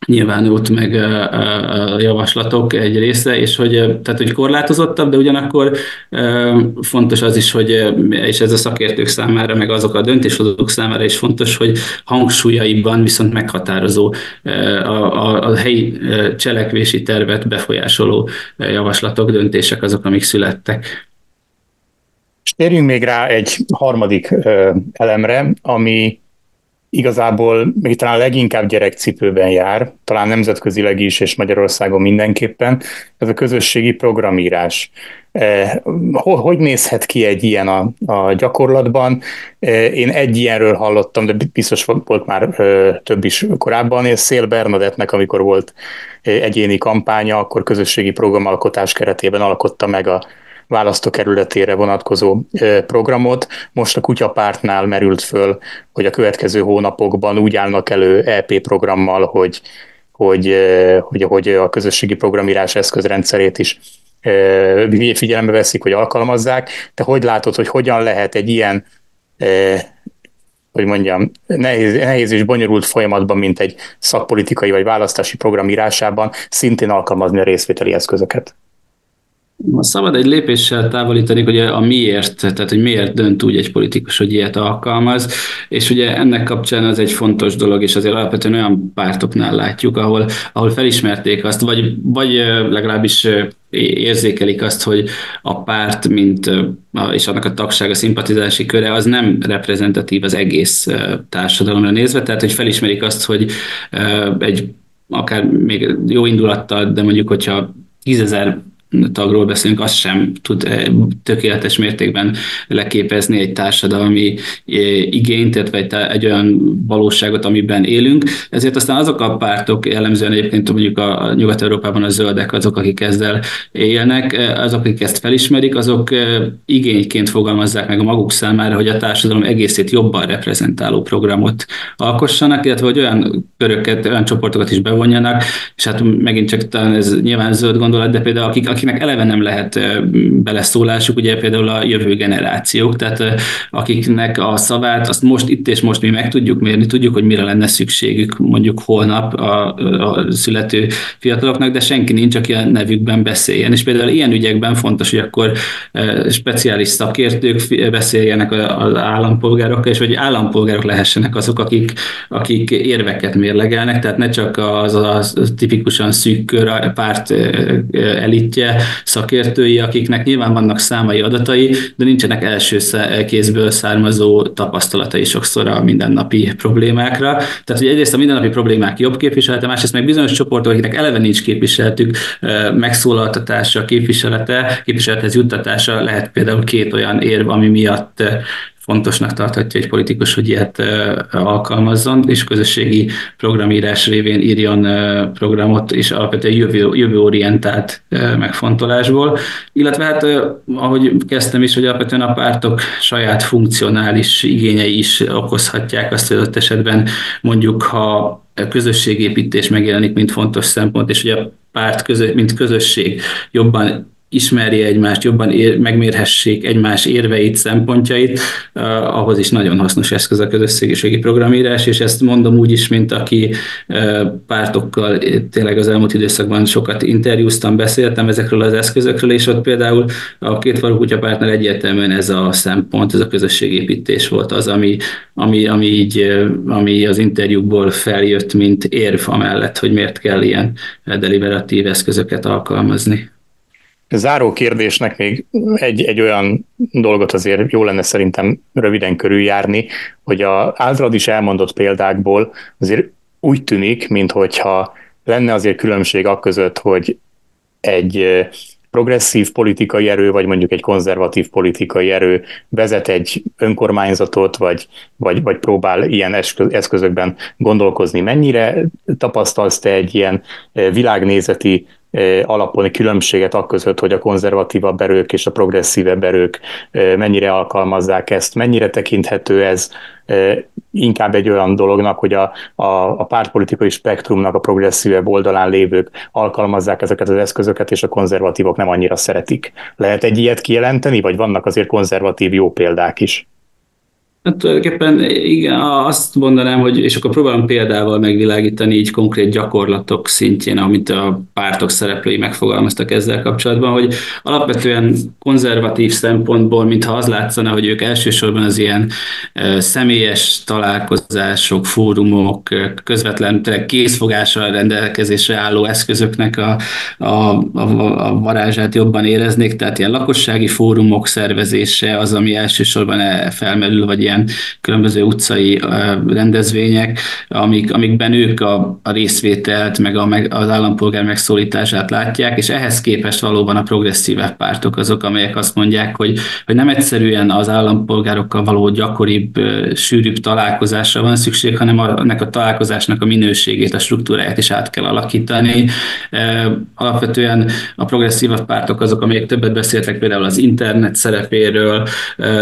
nyilván 0.06 0.50
ott 0.50 0.70
meg 0.70 0.94
javaslatok 1.98 2.74
egy 2.74 2.98
része, 2.98 3.38
és 3.38 3.56
hogy, 3.56 3.72
tehát, 3.72 4.18
hogy 4.18 4.32
korlátozottabb, 4.32 5.12
de 5.12 5.18
ugyanakkor 5.18 5.78
fontos 6.82 7.22
az 7.22 7.36
is, 7.36 7.52
hogy, 7.52 7.94
és 8.10 8.40
ez 8.40 8.52
a 8.52 8.58
szakértők 8.58 9.08
számára, 9.08 9.56
meg 9.56 9.70
azok 9.70 9.94
a 9.94 10.02
döntéshozók 10.02 10.70
számára 10.70 11.04
is 11.04 11.18
fontos, 11.18 11.58
hogy 11.58 11.78
hangsúlyaiban 12.06 13.04
viszont 13.04 13.34
meghatározó 13.34 14.14
a, 14.44 14.50
a, 14.90 15.50
a 15.50 15.56
helyi 15.56 15.98
cselekvési 16.38 17.02
tervet 17.02 17.48
befolyásoló 17.48 18.30
javaslatok, 18.58 19.32
döntések 19.32 19.84
azok, 19.84 20.06
amik 20.06 20.24
születtek. 20.24 21.08
És 22.44 22.52
térjünk 22.52 22.88
még 22.88 23.04
rá 23.04 23.28
egy 23.28 23.58
harmadik 23.74 24.34
elemre, 24.94 25.54
ami 25.62 26.20
igazából 26.98 27.74
még 27.82 27.98
talán 27.98 28.18
leginkább 28.18 28.68
gyerekcipőben 28.68 29.50
jár, 29.50 29.92
talán 30.04 30.28
nemzetközileg 30.28 31.00
is, 31.00 31.20
és 31.20 31.36
Magyarországon 31.36 32.02
mindenképpen, 32.02 32.82
ez 33.18 33.30
a 33.30 33.34
közösségi 33.34 33.92
programírás. 33.92 34.92
Eh, 35.32 35.72
hogy 36.22 36.58
nézhet 36.58 37.06
ki 37.06 37.26
egy 37.26 37.44
ilyen 37.44 37.68
a, 37.68 37.90
a 38.06 38.34
gyakorlatban? 38.34 39.22
Eh, 39.60 39.98
én 39.98 40.10
egy 40.10 40.38
ilyenről 40.38 40.74
hallottam, 40.74 41.26
de 41.26 41.34
biztos 41.54 41.86
volt 41.86 42.26
már 42.26 42.44
eh, 42.44 42.96
több 43.04 43.24
is 43.24 43.46
korábban, 43.58 44.06
és 44.06 44.20
Szél 44.20 44.46
Bernadettnek, 44.46 45.12
amikor 45.12 45.42
volt 45.42 45.74
egyéni 46.22 46.78
kampánya, 46.78 47.40
akkor 47.40 47.64
közösségi 47.64 48.12
programalkotás 48.12 48.94
keretében 48.94 49.42
alkotta 49.42 49.88
meg 49.88 50.08
a 50.08 50.28
választókerületére 50.68 51.74
vonatkozó 51.74 52.40
programot. 52.86 53.48
Most 53.72 53.98
a 53.98 54.02
kutyapártnál 54.02 54.86
merült 54.86 55.22
föl, 55.22 55.58
hogy 55.94 56.06
a 56.06 56.10
következő 56.10 56.60
hónapokban 56.60 57.38
úgy 57.38 57.56
állnak 57.56 57.90
elő 57.90 58.22
EP 58.22 58.54
programmal, 58.60 59.26
hogy, 59.26 59.62
hogy, 60.12 60.56
hogy, 61.02 61.24
hogy 61.24 61.48
a 61.48 61.70
közösségi 61.70 62.16
programírás 62.16 62.76
eszközrendszerét 62.76 63.58
is 63.58 63.80
figyelembe 65.14 65.52
veszik, 65.52 65.84
hogy 65.84 65.92
alkalmazzák. 65.92 66.70
Te 66.94 67.04
hogy 67.04 67.24
látod, 67.24 67.56
hogy 67.56 67.68
hogyan 67.68 68.04
lehet 68.04 68.36
egy 68.36 68.50
ilyen 68.50 68.86
hogy 70.72 70.86
mondjam, 70.86 71.32
nehéz, 71.46 71.94
nehéz 71.94 72.32
és 72.32 72.44
bonyolult 72.44 72.86
folyamatban, 72.86 73.38
mint 73.38 73.60
egy 73.60 73.76
szakpolitikai 74.00 74.72
vagy 74.72 74.84
választási 74.84 75.38
program 75.38 75.70
írásában 75.70 76.32
szintén 76.50 76.90
alkalmazni 76.90 77.40
a 77.40 77.44
részvételi 77.44 77.94
eszközöket? 77.94 78.56
Szabad 79.80 80.16
egy 80.16 80.26
lépéssel 80.26 80.88
távolítani, 80.88 81.44
hogy 81.44 81.58
a 81.58 81.80
miért, 81.80 82.36
tehát 82.36 82.70
hogy 82.70 82.82
miért 82.82 83.14
dönt 83.14 83.44
úgy 83.44 83.58
egy 83.58 83.72
politikus, 83.72 84.18
hogy 84.18 84.34
ilyet 84.34 84.56
alkalmaz, 84.56 85.34
és 85.70 85.90
ugye 85.90 86.18
ennek 86.18 86.44
kapcsán 86.44 86.84
az 86.84 87.00
egy 87.00 87.12
fontos 87.12 87.56
dolog, 87.56 87.82
és 87.84 87.96
azért 87.96 88.14
alapvetően 88.14 88.54
olyan 88.54 88.92
pártoknál 88.94 89.56
látjuk, 89.56 89.98
ahol, 89.98 90.26
ahol 90.54 90.70
felismerték 90.70 91.44
azt, 91.44 91.62
vagy, 91.62 91.96
vagy 92.04 92.34
legalábbis 92.70 93.28
érzékelik 93.70 94.62
azt, 94.62 94.84
hogy 94.84 95.10
a 95.42 95.64
párt, 95.64 96.08
mint 96.08 96.52
és 97.12 97.28
annak 97.28 97.46
a 97.46 97.54
tagsága, 97.54 97.94
szimpatizási 97.94 98.66
köre, 98.66 98.94
az 98.94 99.06
nem 99.06 99.38
reprezentatív 99.42 100.24
az 100.24 100.34
egész 100.34 100.88
társadalomra 101.30 101.92
nézve, 101.92 102.24
tehát 102.24 102.42
hogy 102.42 102.52
felismerik 102.52 103.04
azt, 103.04 103.26
hogy 103.26 103.52
egy 104.40 104.70
akár 105.10 105.44
még 105.44 105.96
jó 106.08 106.26
indulattal, 106.26 106.86
de 106.86 107.04
mondjuk, 107.04 107.28
hogyha 107.28 107.76
tízezer 108.04 108.60
tagról 109.12 109.46
beszélünk, 109.46 109.80
az 109.80 109.92
sem 109.92 110.34
tud 110.42 110.64
eh, 110.64 110.86
tökéletes 111.24 111.78
mértékben 111.78 112.36
leképezni 112.68 113.40
egy 113.40 113.54
társadalmi 113.54 114.36
eh, 114.66 115.14
igényt, 115.14 115.70
vagy 115.70 115.94
egy 116.10 116.26
olyan 116.26 116.78
valóságot, 116.88 117.46
amiben 117.46 117.84
élünk. 117.84 118.24
Ezért 118.50 118.76
aztán 118.76 118.98
azok 118.98 119.22
a 119.22 119.38
pártok, 119.38 119.86
jellemzően 119.86 120.32
egyébként 120.32 120.72
mondjuk 120.72 120.98
a 120.98 121.34
Nyugat-Európában 121.36 122.04
a 122.04 122.10
zöldek, 122.10 122.54
azok, 122.54 122.78
akik 122.78 123.00
ezzel 123.00 123.42
élnek, 123.72 124.34
eh, 124.34 124.64
azok, 124.64 124.80
akik 124.80 125.02
ezt 125.02 125.18
felismerik, 125.18 125.76
azok 125.76 126.10
igényként 126.66 127.30
fogalmazzák 127.30 127.88
meg 127.88 128.00
a 128.00 128.04
maguk 128.04 128.32
számára, 128.32 128.76
hogy 128.76 128.88
a 128.88 128.98
társadalom 128.98 129.44
egészét 129.44 129.90
jobban 129.90 130.26
reprezentáló 130.26 131.02
programot 131.02 131.66
alkossanak, 131.96 132.66
illetve 132.66 132.86
hogy 132.86 133.00
olyan 133.00 133.50
köröket, 133.58 134.06
olyan 134.06 134.26
csoportokat 134.26 134.72
is 134.72 134.80
bevonjanak, 134.80 135.44
és 135.76 135.84
hát 135.84 136.04
megint 136.22 136.50
csak 136.50 136.68
talán 136.68 136.94
ez 136.94 137.22
nyilván 137.22 137.54
zöld 137.54 137.78
gondolat, 137.78 138.12
de 138.12 138.20
például 138.20 138.46
akik, 138.46 138.70
akinek 138.78 139.02
eleve 139.02 139.24
nem 139.24 139.42
lehet 139.42 139.80
beleszólásuk, 140.44 141.18
ugye 141.18 141.38
például 141.38 141.70
a 141.70 141.84
jövő 141.84 142.16
generációk, 142.16 142.96
tehát 142.96 143.42
akiknek 143.70 144.38
a 144.38 144.58
szavát 144.58 145.08
azt 145.08 145.22
most 145.22 145.50
itt 145.50 145.68
és 145.68 145.82
most 145.82 146.02
mi 146.02 146.10
meg 146.10 146.30
tudjuk 146.30 146.60
mérni, 146.60 146.86
tudjuk, 146.86 147.14
hogy 147.14 147.24
mire 147.24 147.44
lenne 147.44 147.68
szükségük 147.68 148.38
mondjuk 148.38 148.82
holnap 148.86 149.34
a, 149.34 149.74
a 149.76 150.26
születő 150.32 150.88
fiataloknak, 151.18 151.72
de 151.72 151.80
senki 151.80 152.14
nincs, 152.14 152.36
aki 152.36 152.54
a 152.54 152.66
nevükben 152.66 153.24
beszéljen. 153.24 153.72
És 153.72 153.84
például 153.84 154.10
ilyen 154.10 154.32
ügyekben 154.32 154.76
fontos, 154.76 155.10
hogy 155.10 155.20
akkor 155.20 155.52
speciális 156.30 156.88
szakértők 156.88 157.90
beszéljenek 157.92 158.52
az 158.52 158.96
állampolgárokkal, 158.96 159.92
és 159.92 159.98
hogy 159.98 160.14
állampolgárok 160.14 160.84
lehessenek 160.84 161.36
azok, 161.36 161.60
akik, 161.60 161.94
akik 162.30 162.72
érveket 162.72 163.36
mérlegelnek, 163.36 164.00
tehát 164.00 164.18
ne 164.18 164.30
csak 164.30 164.58
az 164.58 164.96
a 164.96 165.24
tipikusan 165.58 166.12
szűk 166.12 166.46
kör, 166.46 166.94
párt 166.94 167.34
elitje, 167.92 168.67
szakértői, 169.04 169.80
akiknek 169.80 170.26
nyilván 170.26 170.54
vannak 170.54 170.80
számai 170.80 171.22
adatai, 171.22 171.76
de 171.96 172.06
nincsenek 172.06 172.44
első 172.44 172.78
kézből 173.28 173.72
származó 173.72 174.42
tapasztalatai 174.42 175.24
sokszor 175.24 175.68
a 175.68 175.84
mindennapi 175.84 176.54
problémákra. 176.58 177.32
Tehát, 177.38 177.82
hogy 177.82 177.88
egyrészt 177.88 178.14
a 178.14 178.18
mindennapi 178.18 178.50
problémák 178.50 179.00
jobb 179.00 179.18
képviselete, 179.18 179.68
másrészt 179.68 179.94
meg 179.94 180.06
bizonyos 180.06 180.32
csoportok, 180.32 180.72
akiknek 180.72 180.96
eleve 180.96 181.18
nincs 181.18 181.44
képviseletük, 181.44 182.18
megszólaltatása, 182.76 183.86
képviselete, 183.86 184.82
képviselethez 184.86 185.36
juttatása 185.36 186.02
lehet 186.02 186.32
például 186.32 186.64
két 186.64 186.94
olyan 186.94 187.22
érv, 187.22 187.50
ami 187.50 187.68
miatt 187.68 188.24
fontosnak 188.88 189.34
tarthatja 189.34 189.80
egy 189.80 189.88
politikus, 189.88 190.34
hogy 190.34 190.48
ilyet 190.48 190.84
alkalmazzon, 191.32 192.24
és 192.28 192.44
közösségi 192.44 193.10
programírás 193.38 194.08
révén 194.08 194.42
írjon 194.42 194.88
programot, 195.34 195.92
és 195.92 196.12
alapvetően 196.12 196.54
jövő, 196.54 196.96
jövőorientált 196.96 198.02
megfontolásból. 198.38 199.38
Illetve 199.74 200.04
hát, 200.04 200.26
ahogy 200.76 201.12
kezdtem 201.28 201.64
is, 201.64 201.74
hogy 201.74 201.86
alapvetően 201.86 202.22
a 202.22 202.34
pártok 202.34 202.82
saját 203.02 203.44
funkcionális 203.44 204.44
igényei 204.44 204.98
is 204.98 205.20
okozhatják 205.20 206.14
azt, 206.14 206.28
hogy 206.28 206.38
ott 206.38 206.56
esetben 206.56 207.08
mondjuk, 207.42 207.84
ha 207.84 208.46
közösségépítés 208.70 209.70
megjelenik, 209.70 210.14
mint 210.14 210.32
fontos 210.32 210.66
szempont, 210.66 211.10
és 211.10 211.22
hogy 211.22 211.32
a 211.32 211.52
párt, 211.72 212.02
közö, 212.02 212.34
mint 212.34 212.54
közösség 212.54 213.22
jobban 213.52 214.16
ismerje 214.30 214.86
egymást, 214.86 215.24
jobban 215.24 215.52
ér, 215.52 215.78
megmérhessék 215.78 216.66
egymás 216.66 217.06
érveit, 217.06 217.56
szempontjait, 217.56 218.40
uh, 218.74 218.84
ahhoz 219.18 219.38
is 219.38 219.50
nagyon 219.50 219.80
hasznos 219.80 220.12
eszköz 220.12 220.40
a 220.40 220.48
közösségiségi 220.48 221.18
programírás, 221.18 221.86
és 221.86 222.00
ezt 222.00 222.22
mondom 222.22 222.58
úgy 222.58 222.72
is, 222.72 222.88
mint 222.88 223.12
aki 223.12 223.52
uh, 223.88 224.22
pártokkal 224.48 225.18
tényleg 225.52 225.78
az 225.78 225.88
elmúlt 225.88 226.14
időszakban 226.14 226.66
sokat 226.66 227.02
interjúztam, 227.02 227.76
beszéltem 227.76 228.28
ezekről 228.28 228.62
az 228.62 228.74
eszközökről, 228.74 229.32
és 229.32 229.48
ott 229.48 229.62
például 229.62 230.06
a 230.40 230.58
két 230.58 230.80
falu 230.80 230.98
kutyapártnál 230.98 231.50
egyértelműen 231.50 232.12
ez 232.12 232.30
a 232.30 232.52
szempont, 232.52 233.14
ez 233.14 233.20
a 233.20 233.28
közösségépítés 233.28 234.28
volt 234.28 234.52
az, 234.52 234.68
ami, 234.68 234.98
ami, 235.34 235.68
ami, 235.68 235.86
így, 235.86 236.46
ami 236.68 237.06
az 237.06 237.18
interjúkból 237.18 237.92
feljött, 237.92 238.54
mint 238.54 238.84
érv 238.84 239.22
amellett, 239.26 239.78
hogy 239.78 239.92
miért 239.92 240.20
kell 240.20 240.42
ilyen 240.42 240.74
deliberatív 241.06 241.88
eszközöket 241.88 242.46
alkalmazni. 242.46 243.36
Záró 244.10 244.54
kérdésnek 244.54 245.18
még 245.18 245.46
egy, 245.76 246.04
egy 246.04 246.22
olyan 246.22 246.66
dolgot 246.76 247.32
azért 247.32 247.72
jó 247.72 247.84
lenne 247.84 248.02
szerintem 248.02 248.62
röviden 248.74 249.16
körüljárni, 249.16 249.88
hogy 250.24 250.42
a 250.42 250.74
általad 250.78 251.14
is 251.14 251.28
elmondott 251.28 251.74
példákból 251.74 252.54
azért 252.80 253.08
úgy 253.40 253.64
tűnik, 253.64 254.10
mintha 254.10 254.94
lenne 255.24 255.54
azért 255.54 255.78
különbség 255.78 256.26
a 256.26 256.40
között, 256.40 256.78
hogy 256.78 257.18
egy 257.80 258.48
progresszív 258.92 259.52
politikai 259.52 260.10
erő, 260.10 260.32
vagy 260.32 260.46
mondjuk 260.46 260.72
egy 260.72 260.82
konzervatív 260.82 261.50
politikai 261.50 262.12
erő 262.12 262.44
vezet 262.70 263.08
egy 263.08 263.44
önkormányzatot, 263.58 264.58
vagy, 264.58 264.88
vagy, 265.16 265.42
vagy 265.42 265.58
próbál 265.58 266.04
ilyen 266.04 266.34
eszközökben 266.70 267.36
gondolkozni. 267.58 268.20
Mennyire 268.20 268.86
tapasztalsz 269.18 269.80
te 269.80 269.90
egy 269.90 270.16
ilyen 270.16 270.42
világnézeti 270.72 271.88
alapon 272.44 272.92
különbséget 272.92 273.54
a 273.54 273.66
között, 273.66 274.00
hogy 274.00 274.12
a 274.12 274.20
konzervatívabb 274.20 275.02
erők 275.02 275.34
és 275.34 275.46
a 275.46 275.52
progresszívebb 275.52 276.24
erők 276.24 276.60
mennyire 276.92 277.54
alkalmazzák 277.54 278.30
ezt, 278.30 278.56
mennyire 278.56 278.90
tekinthető 278.90 279.66
ez 279.66 279.90
inkább 280.92 281.36
egy 281.36 281.50
olyan 281.50 281.76
dolognak, 281.76 282.20
hogy 282.20 282.34
a, 282.34 282.52
a, 282.76 282.84
a 283.20 283.24
pártpolitikai 283.24 283.90
spektrumnak 283.90 284.56
a 284.56 284.60
progresszívebb 284.60 285.28
oldalán 285.28 285.70
lévők 285.70 286.10
alkalmazzák 286.32 287.02
ezeket 287.02 287.30
az 287.30 287.36
eszközöket, 287.36 287.92
és 287.92 288.04
a 288.04 288.08
konzervatívok 288.08 288.78
nem 288.78 288.88
annyira 288.88 289.16
szeretik. 289.16 289.74
Lehet 289.96 290.24
egy 290.24 290.38
ilyet 290.38 290.62
kijelenteni, 290.62 291.22
vagy 291.22 291.36
vannak 291.36 291.66
azért 291.66 291.88
konzervatív 291.88 292.54
jó 292.54 292.72
példák 292.72 293.20
is? 293.20 293.48
Hát 294.48 294.56
tulajdonképpen 294.56 295.24
igen, 295.30 295.80
azt 295.80 296.36
mondanám, 296.36 296.80
hogy 296.80 297.00
és 297.00 297.16
akkor 297.16 297.32
próbálom 297.32 297.66
példával 297.66 298.20
megvilágítani 298.20 298.96
így 298.96 299.12
konkrét 299.12 299.52
gyakorlatok 299.52 300.28
szintjén, 300.28 300.78
amit 300.78 301.10
a 301.10 301.42
pártok 301.54 301.90
szereplői 301.90 302.38
megfogalmaztak 302.38 303.12
ezzel 303.12 303.42
kapcsolatban, 303.42 303.92
hogy 303.92 304.14
alapvetően 304.44 305.16
konzervatív 305.40 306.12
szempontból, 306.12 306.86
mintha 306.86 307.14
az 307.14 307.28
látszana, 307.28 307.72
hogy 307.72 307.86
ők 307.86 308.02
elsősorban 308.02 308.64
az 308.64 308.78
ilyen 308.78 309.10
személyes 309.78 310.64
találkozások, 310.66 311.86
fórumok, 311.86 312.70
közvetlen 313.04 313.64
készfogással 313.88 314.72
rendelkezésre 314.72 315.56
álló 315.56 315.86
eszközöknek 315.86 316.58
a, 316.58 316.78
a, 317.18 317.26
a, 317.74 318.28
a 318.28 318.40
varázsát 318.40 318.96
jobban 318.96 319.26
éreznék, 319.26 319.76
tehát 319.76 319.98
ilyen 320.00 320.12
lakossági 320.12 320.68
fórumok 320.68 321.28
szervezése 321.28 322.18
az, 322.18 322.34
ami 322.34 322.56
elsősorban 322.56 323.20
e, 323.20 323.50
felmerül, 323.52 324.06
vagy 324.06 324.22
ilyen 324.22 324.36
ilyen 324.38 324.50
különböző 324.82 325.22
utcai 325.22 325.82
rendezvények, 326.28 327.20
amik, 327.48 327.94
amikben 327.94 328.34
ők 328.34 328.60
a, 328.60 329.00
a 329.04 329.12
részvételt, 329.12 330.00
meg, 330.00 330.18
a, 330.18 330.26
meg 330.26 330.54
az 330.54 330.70
állampolgár 330.70 331.24
megszólítását 331.24 332.10
látják, 332.10 332.58
és 332.58 332.70
ehhez 332.70 333.02
képest 333.02 333.40
valóban 333.40 333.76
a 333.76 333.84
progresszívebb 333.84 334.58
pártok 334.58 334.98
azok, 334.98 335.24
amelyek 335.24 335.56
azt 335.56 335.76
mondják, 335.76 336.16
hogy, 336.16 336.40
hogy 336.66 336.76
nem 336.76 336.90
egyszerűen 336.90 337.52
az 337.52 337.70
állampolgárokkal 337.70 338.64
való 338.64 338.90
gyakoribb, 338.90 339.60
sűrűbb 339.96 340.38
találkozásra 340.38 341.22
van 341.22 341.36
szükség, 341.36 341.78
hanem 341.78 342.00
a, 342.00 342.20
ennek 342.20 342.42
a 342.42 342.50
találkozásnak 342.50 343.22
a 343.22 343.26
minőségét, 343.26 343.94
a 343.94 344.00
struktúráját 344.00 344.58
is 344.58 344.72
át 344.72 344.90
kell 344.90 345.04
alakítani. 345.04 345.86
Alapvetően 346.96 347.70
a 347.96 348.06
progresszívebb 348.06 348.66
pártok 348.66 349.02
azok, 349.02 349.22
amelyek 349.22 349.46
többet 349.46 349.74
beszéltek 349.74 350.20
például 350.20 350.44
az 350.44 350.58
internet 350.58 351.16
szerepéről. 351.16 352.08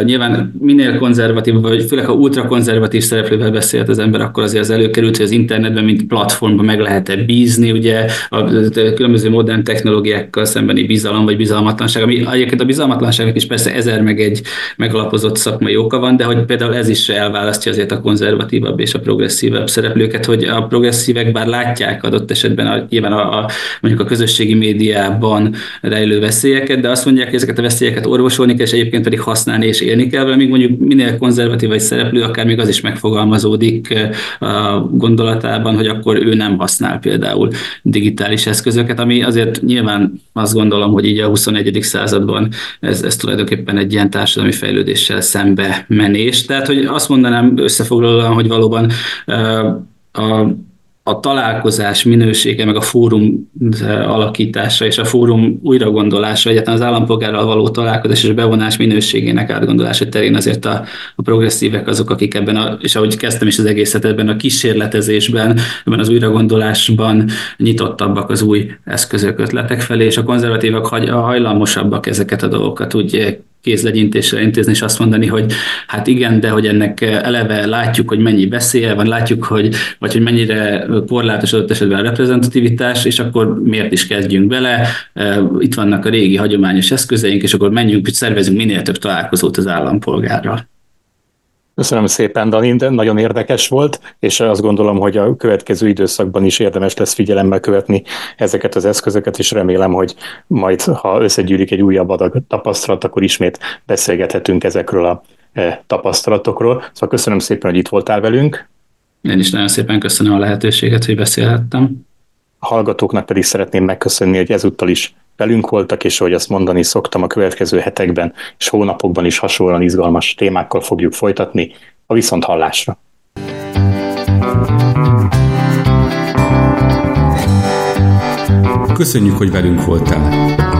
Nyilván 0.03 0.53
minél 0.59 0.97
konzervatív 0.97 1.53
vagy 1.69 1.83
főleg 1.83 2.05
ha 2.05 2.13
ultrakonzervatív 2.13 3.03
szereplővel 3.03 3.51
beszélt 3.51 3.89
az 3.89 3.99
ember, 3.99 4.21
akkor 4.21 4.43
azért 4.43 4.63
az 4.63 4.69
előkerült, 4.69 5.17
hogy 5.17 5.25
az 5.25 5.31
internetben, 5.31 5.83
mint 5.83 6.07
platformban 6.07 6.65
meg 6.65 6.79
lehet-e 6.79 7.15
bízni, 7.15 7.71
ugye 7.71 8.05
a 8.29 8.43
különböző 8.95 9.29
modern 9.29 9.63
technológiákkal 9.63 10.45
szembeni 10.45 10.83
bizalom 10.83 11.25
vagy 11.25 11.37
bizalmatlanság, 11.37 12.03
ami 12.03 12.25
egyébként 12.31 12.61
a 12.61 12.65
bizalmatlanságnak 12.65 13.35
is 13.35 13.45
persze 13.45 13.73
ezer 13.73 14.01
meg 14.01 14.21
egy 14.21 14.41
megalapozott 14.77 15.37
szakmai 15.37 15.75
oka 15.77 15.99
van, 15.99 16.17
de 16.17 16.23
hogy 16.23 16.45
például 16.45 16.75
ez 16.75 16.89
is 16.89 17.09
elválasztja 17.09 17.71
azért 17.71 17.91
a 17.91 18.01
konzervatívabb 18.01 18.79
és 18.79 18.93
a 18.93 18.99
progresszívebb 18.99 19.69
szereplőket, 19.69 20.25
hogy 20.25 20.43
a 20.43 20.63
progresszívek 20.63 21.31
bár 21.31 21.47
látják 21.47 22.03
adott 22.03 22.31
esetben 22.31 22.67
a, 22.67 22.85
nyilván 22.89 23.13
a, 23.13 23.39
a, 23.39 23.49
mondjuk 23.81 24.03
a 24.03 24.07
közösségi 24.07 24.53
médiában 24.53 25.55
rejlő 25.81 26.19
veszélyeket, 26.19 26.79
de 26.79 26.89
azt 26.89 27.05
mondják, 27.05 27.27
hogy 27.27 27.35
ezeket 27.35 27.57
a 27.57 27.61
veszélyeket 27.61 28.05
orvosolni 28.05 28.55
kell, 28.55 28.65
és 28.65 28.71
egyébként 28.71 29.03
pedig 29.03 29.19
használni 29.19 29.65
és 29.65 29.81
élni 29.81 30.07
kell, 30.07 30.35
míg 30.35 30.49
mondjuk 30.49 30.79
minél 30.79 31.17
konzervatív 31.17 31.54
konzervatív 31.55 31.69
vagy 31.69 31.79
szereplő, 31.79 32.23
akár 32.23 32.45
még 32.45 32.59
az 32.59 32.67
is 32.67 32.81
megfogalmazódik 32.81 33.89
eh, 33.89 34.09
a 34.39 34.79
gondolatában, 34.91 35.75
hogy 35.75 35.87
akkor 35.87 36.15
ő 36.17 36.33
nem 36.33 36.57
használ 36.57 36.99
például 36.99 37.49
digitális 37.81 38.45
eszközöket, 38.45 38.99
ami 38.99 39.23
azért 39.23 39.61
nyilván 39.61 40.21
azt 40.33 40.53
gondolom, 40.53 40.91
hogy 40.91 41.05
így 41.05 41.19
a 41.19 41.27
21. 41.27 41.77
században 41.81 42.49
ez, 42.79 43.01
ez 43.01 43.15
tulajdonképpen 43.15 43.77
egy 43.77 43.93
ilyen 43.93 44.09
társadalmi 44.09 44.53
fejlődéssel 44.53 45.21
szembe 45.21 45.85
menés. 45.87 46.45
Tehát, 46.45 46.67
hogy 46.67 46.85
azt 46.85 47.09
mondanám 47.09 47.57
összefoglalóan, 47.57 48.33
hogy 48.33 48.47
valóban 48.47 48.91
eh, 49.25 49.65
a 50.11 50.55
a 51.07 51.19
találkozás 51.19 52.03
minősége, 52.03 52.65
meg 52.65 52.75
a 52.75 52.81
fórum 52.81 53.51
eh, 53.81 54.13
alakítása 54.13 54.85
és 54.85 54.97
a 54.97 55.05
fórum 55.05 55.59
újragondolása, 55.63 56.49
egyáltalán 56.49 56.79
az 56.79 56.85
állampolgárral 56.85 57.45
való 57.45 57.69
találkozás 57.69 58.23
és 58.23 58.31
bevonás 58.31 58.77
minőségének 58.77 59.49
átgondolása 59.49 60.09
terén 60.09 60.35
azért 60.35 60.65
a, 60.65 60.83
a 61.15 61.21
progresszívek 61.21 61.87
azok, 61.87 62.09
akik 62.09 62.33
ebben, 62.33 62.55
a, 62.55 62.77
és 62.81 62.95
ahogy 62.95 63.17
kezdtem 63.17 63.47
is 63.47 63.59
az 63.59 63.65
egészet, 63.65 64.05
ebben 64.05 64.27
a 64.27 64.35
kísérletezésben, 64.35 65.59
ebben 65.85 65.99
az 65.99 66.09
újragondolásban 66.09 67.29
nyitottabbak 67.57 68.29
az 68.29 68.41
új 68.41 68.71
eszközök, 68.83 69.39
ötletek 69.39 69.81
felé, 69.81 70.05
és 70.05 70.17
a 70.17 70.23
konzervatívak 70.23 70.85
hajlamosabbak 71.09 72.07
ezeket 72.07 72.43
a 72.43 72.47
dolgokat 72.47 72.93
úgy 72.93 73.39
kézlegyintésre 73.65 74.41
intézni, 74.41 74.71
és 74.71 74.81
azt 74.81 74.99
mondani, 74.99 75.25
hogy 75.25 75.53
hát 75.87 76.07
igen, 76.07 76.39
de 76.39 76.49
hogy 76.49 76.67
ennek 76.67 77.01
eleve 77.01 77.65
látjuk, 77.65 78.09
hogy 78.09 78.19
mennyi 78.19 78.45
beszélye 78.45 78.93
van, 78.93 79.07
látjuk, 79.07 79.43
hogy, 79.43 79.75
vagy 79.99 80.13
hogy 80.13 80.21
mennyire 80.21 80.85
korlátos 81.07 81.53
adott 81.53 81.71
esetben 81.71 81.99
a 81.99 82.01
reprezentativitás, 82.01 83.05
és 83.05 83.19
akkor 83.19 83.61
miért 83.63 83.91
is 83.91 84.07
kezdjünk 84.07 84.47
bele, 84.47 84.87
itt 85.59 85.73
vannak 85.73 86.05
a 86.05 86.09
régi 86.09 86.35
hagyományos 86.35 86.91
eszközeink, 86.91 87.43
és 87.43 87.53
akkor 87.53 87.71
menjünk, 87.71 88.05
hogy 88.05 88.13
szervezünk 88.13 88.57
minél 88.57 88.81
több 88.81 88.97
találkozót 88.97 89.57
az 89.57 89.67
állampolgárral. 89.67 90.67
Köszönöm 91.75 92.05
szépen, 92.05 92.49
Dani, 92.49 92.71
nagyon 92.71 93.17
érdekes 93.17 93.67
volt, 93.67 94.15
és 94.19 94.39
azt 94.39 94.61
gondolom, 94.61 94.99
hogy 94.99 95.17
a 95.17 95.35
következő 95.35 95.87
időszakban 95.87 96.45
is 96.45 96.59
érdemes 96.59 96.97
lesz 96.97 97.13
figyelemmel 97.13 97.59
követni 97.59 98.03
ezeket 98.37 98.75
az 98.75 98.85
eszközöket, 98.85 99.39
és 99.39 99.51
remélem, 99.51 99.93
hogy 99.93 100.15
majd, 100.47 100.81
ha 100.81 101.21
összegyűlik 101.21 101.71
egy 101.71 101.81
újabb 101.81 102.09
adag 102.09 102.37
tapasztalat, 102.47 103.03
akkor 103.03 103.23
ismét 103.23 103.59
beszélgethetünk 103.85 104.63
ezekről 104.63 105.05
a 105.05 105.21
e, 105.53 105.83
tapasztalatokról. 105.87 106.83
Szóval 106.93 107.09
köszönöm 107.09 107.39
szépen, 107.39 107.69
hogy 107.69 107.79
itt 107.79 107.87
voltál 107.87 108.21
velünk. 108.21 108.69
Én 109.21 109.39
is 109.39 109.51
nagyon 109.51 109.67
szépen 109.67 109.99
köszönöm 109.99 110.33
a 110.33 110.39
lehetőséget, 110.39 111.05
hogy 111.05 111.15
beszélhettem. 111.15 112.05
A 112.59 112.65
hallgatóknak 112.65 113.25
pedig 113.25 113.43
szeretném 113.43 113.83
megköszönni, 113.83 114.37
hogy 114.37 114.51
ezúttal 114.51 114.89
is 114.89 115.15
velünk 115.37 115.69
voltak, 115.69 116.03
és 116.03 116.19
ahogy 116.19 116.33
azt 116.33 116.49
mondani 116.49 116.83
szoktam, 116.83 117.23
a 117.23 117.27
következő 117.27 117.79
hetekben 117.79 118.33
és 118.57 118.69
hónapokban 118.69 119.25
is 119.25 119.37
hasonlóan 119.37 119.81
izgalmas 119.81 120.33
témákkal 120.33 120.81
fogjuk 120.81 121.13
folytatni 121.13 121.71
a 122.05 122.13
viszont 122.13 122.43
hallásra. 122.43 122.97
Köszönjük, 128.93 129.37
hogy 129.37 129.51
velünk 129.51 129.85
voltál! 129.85 130.64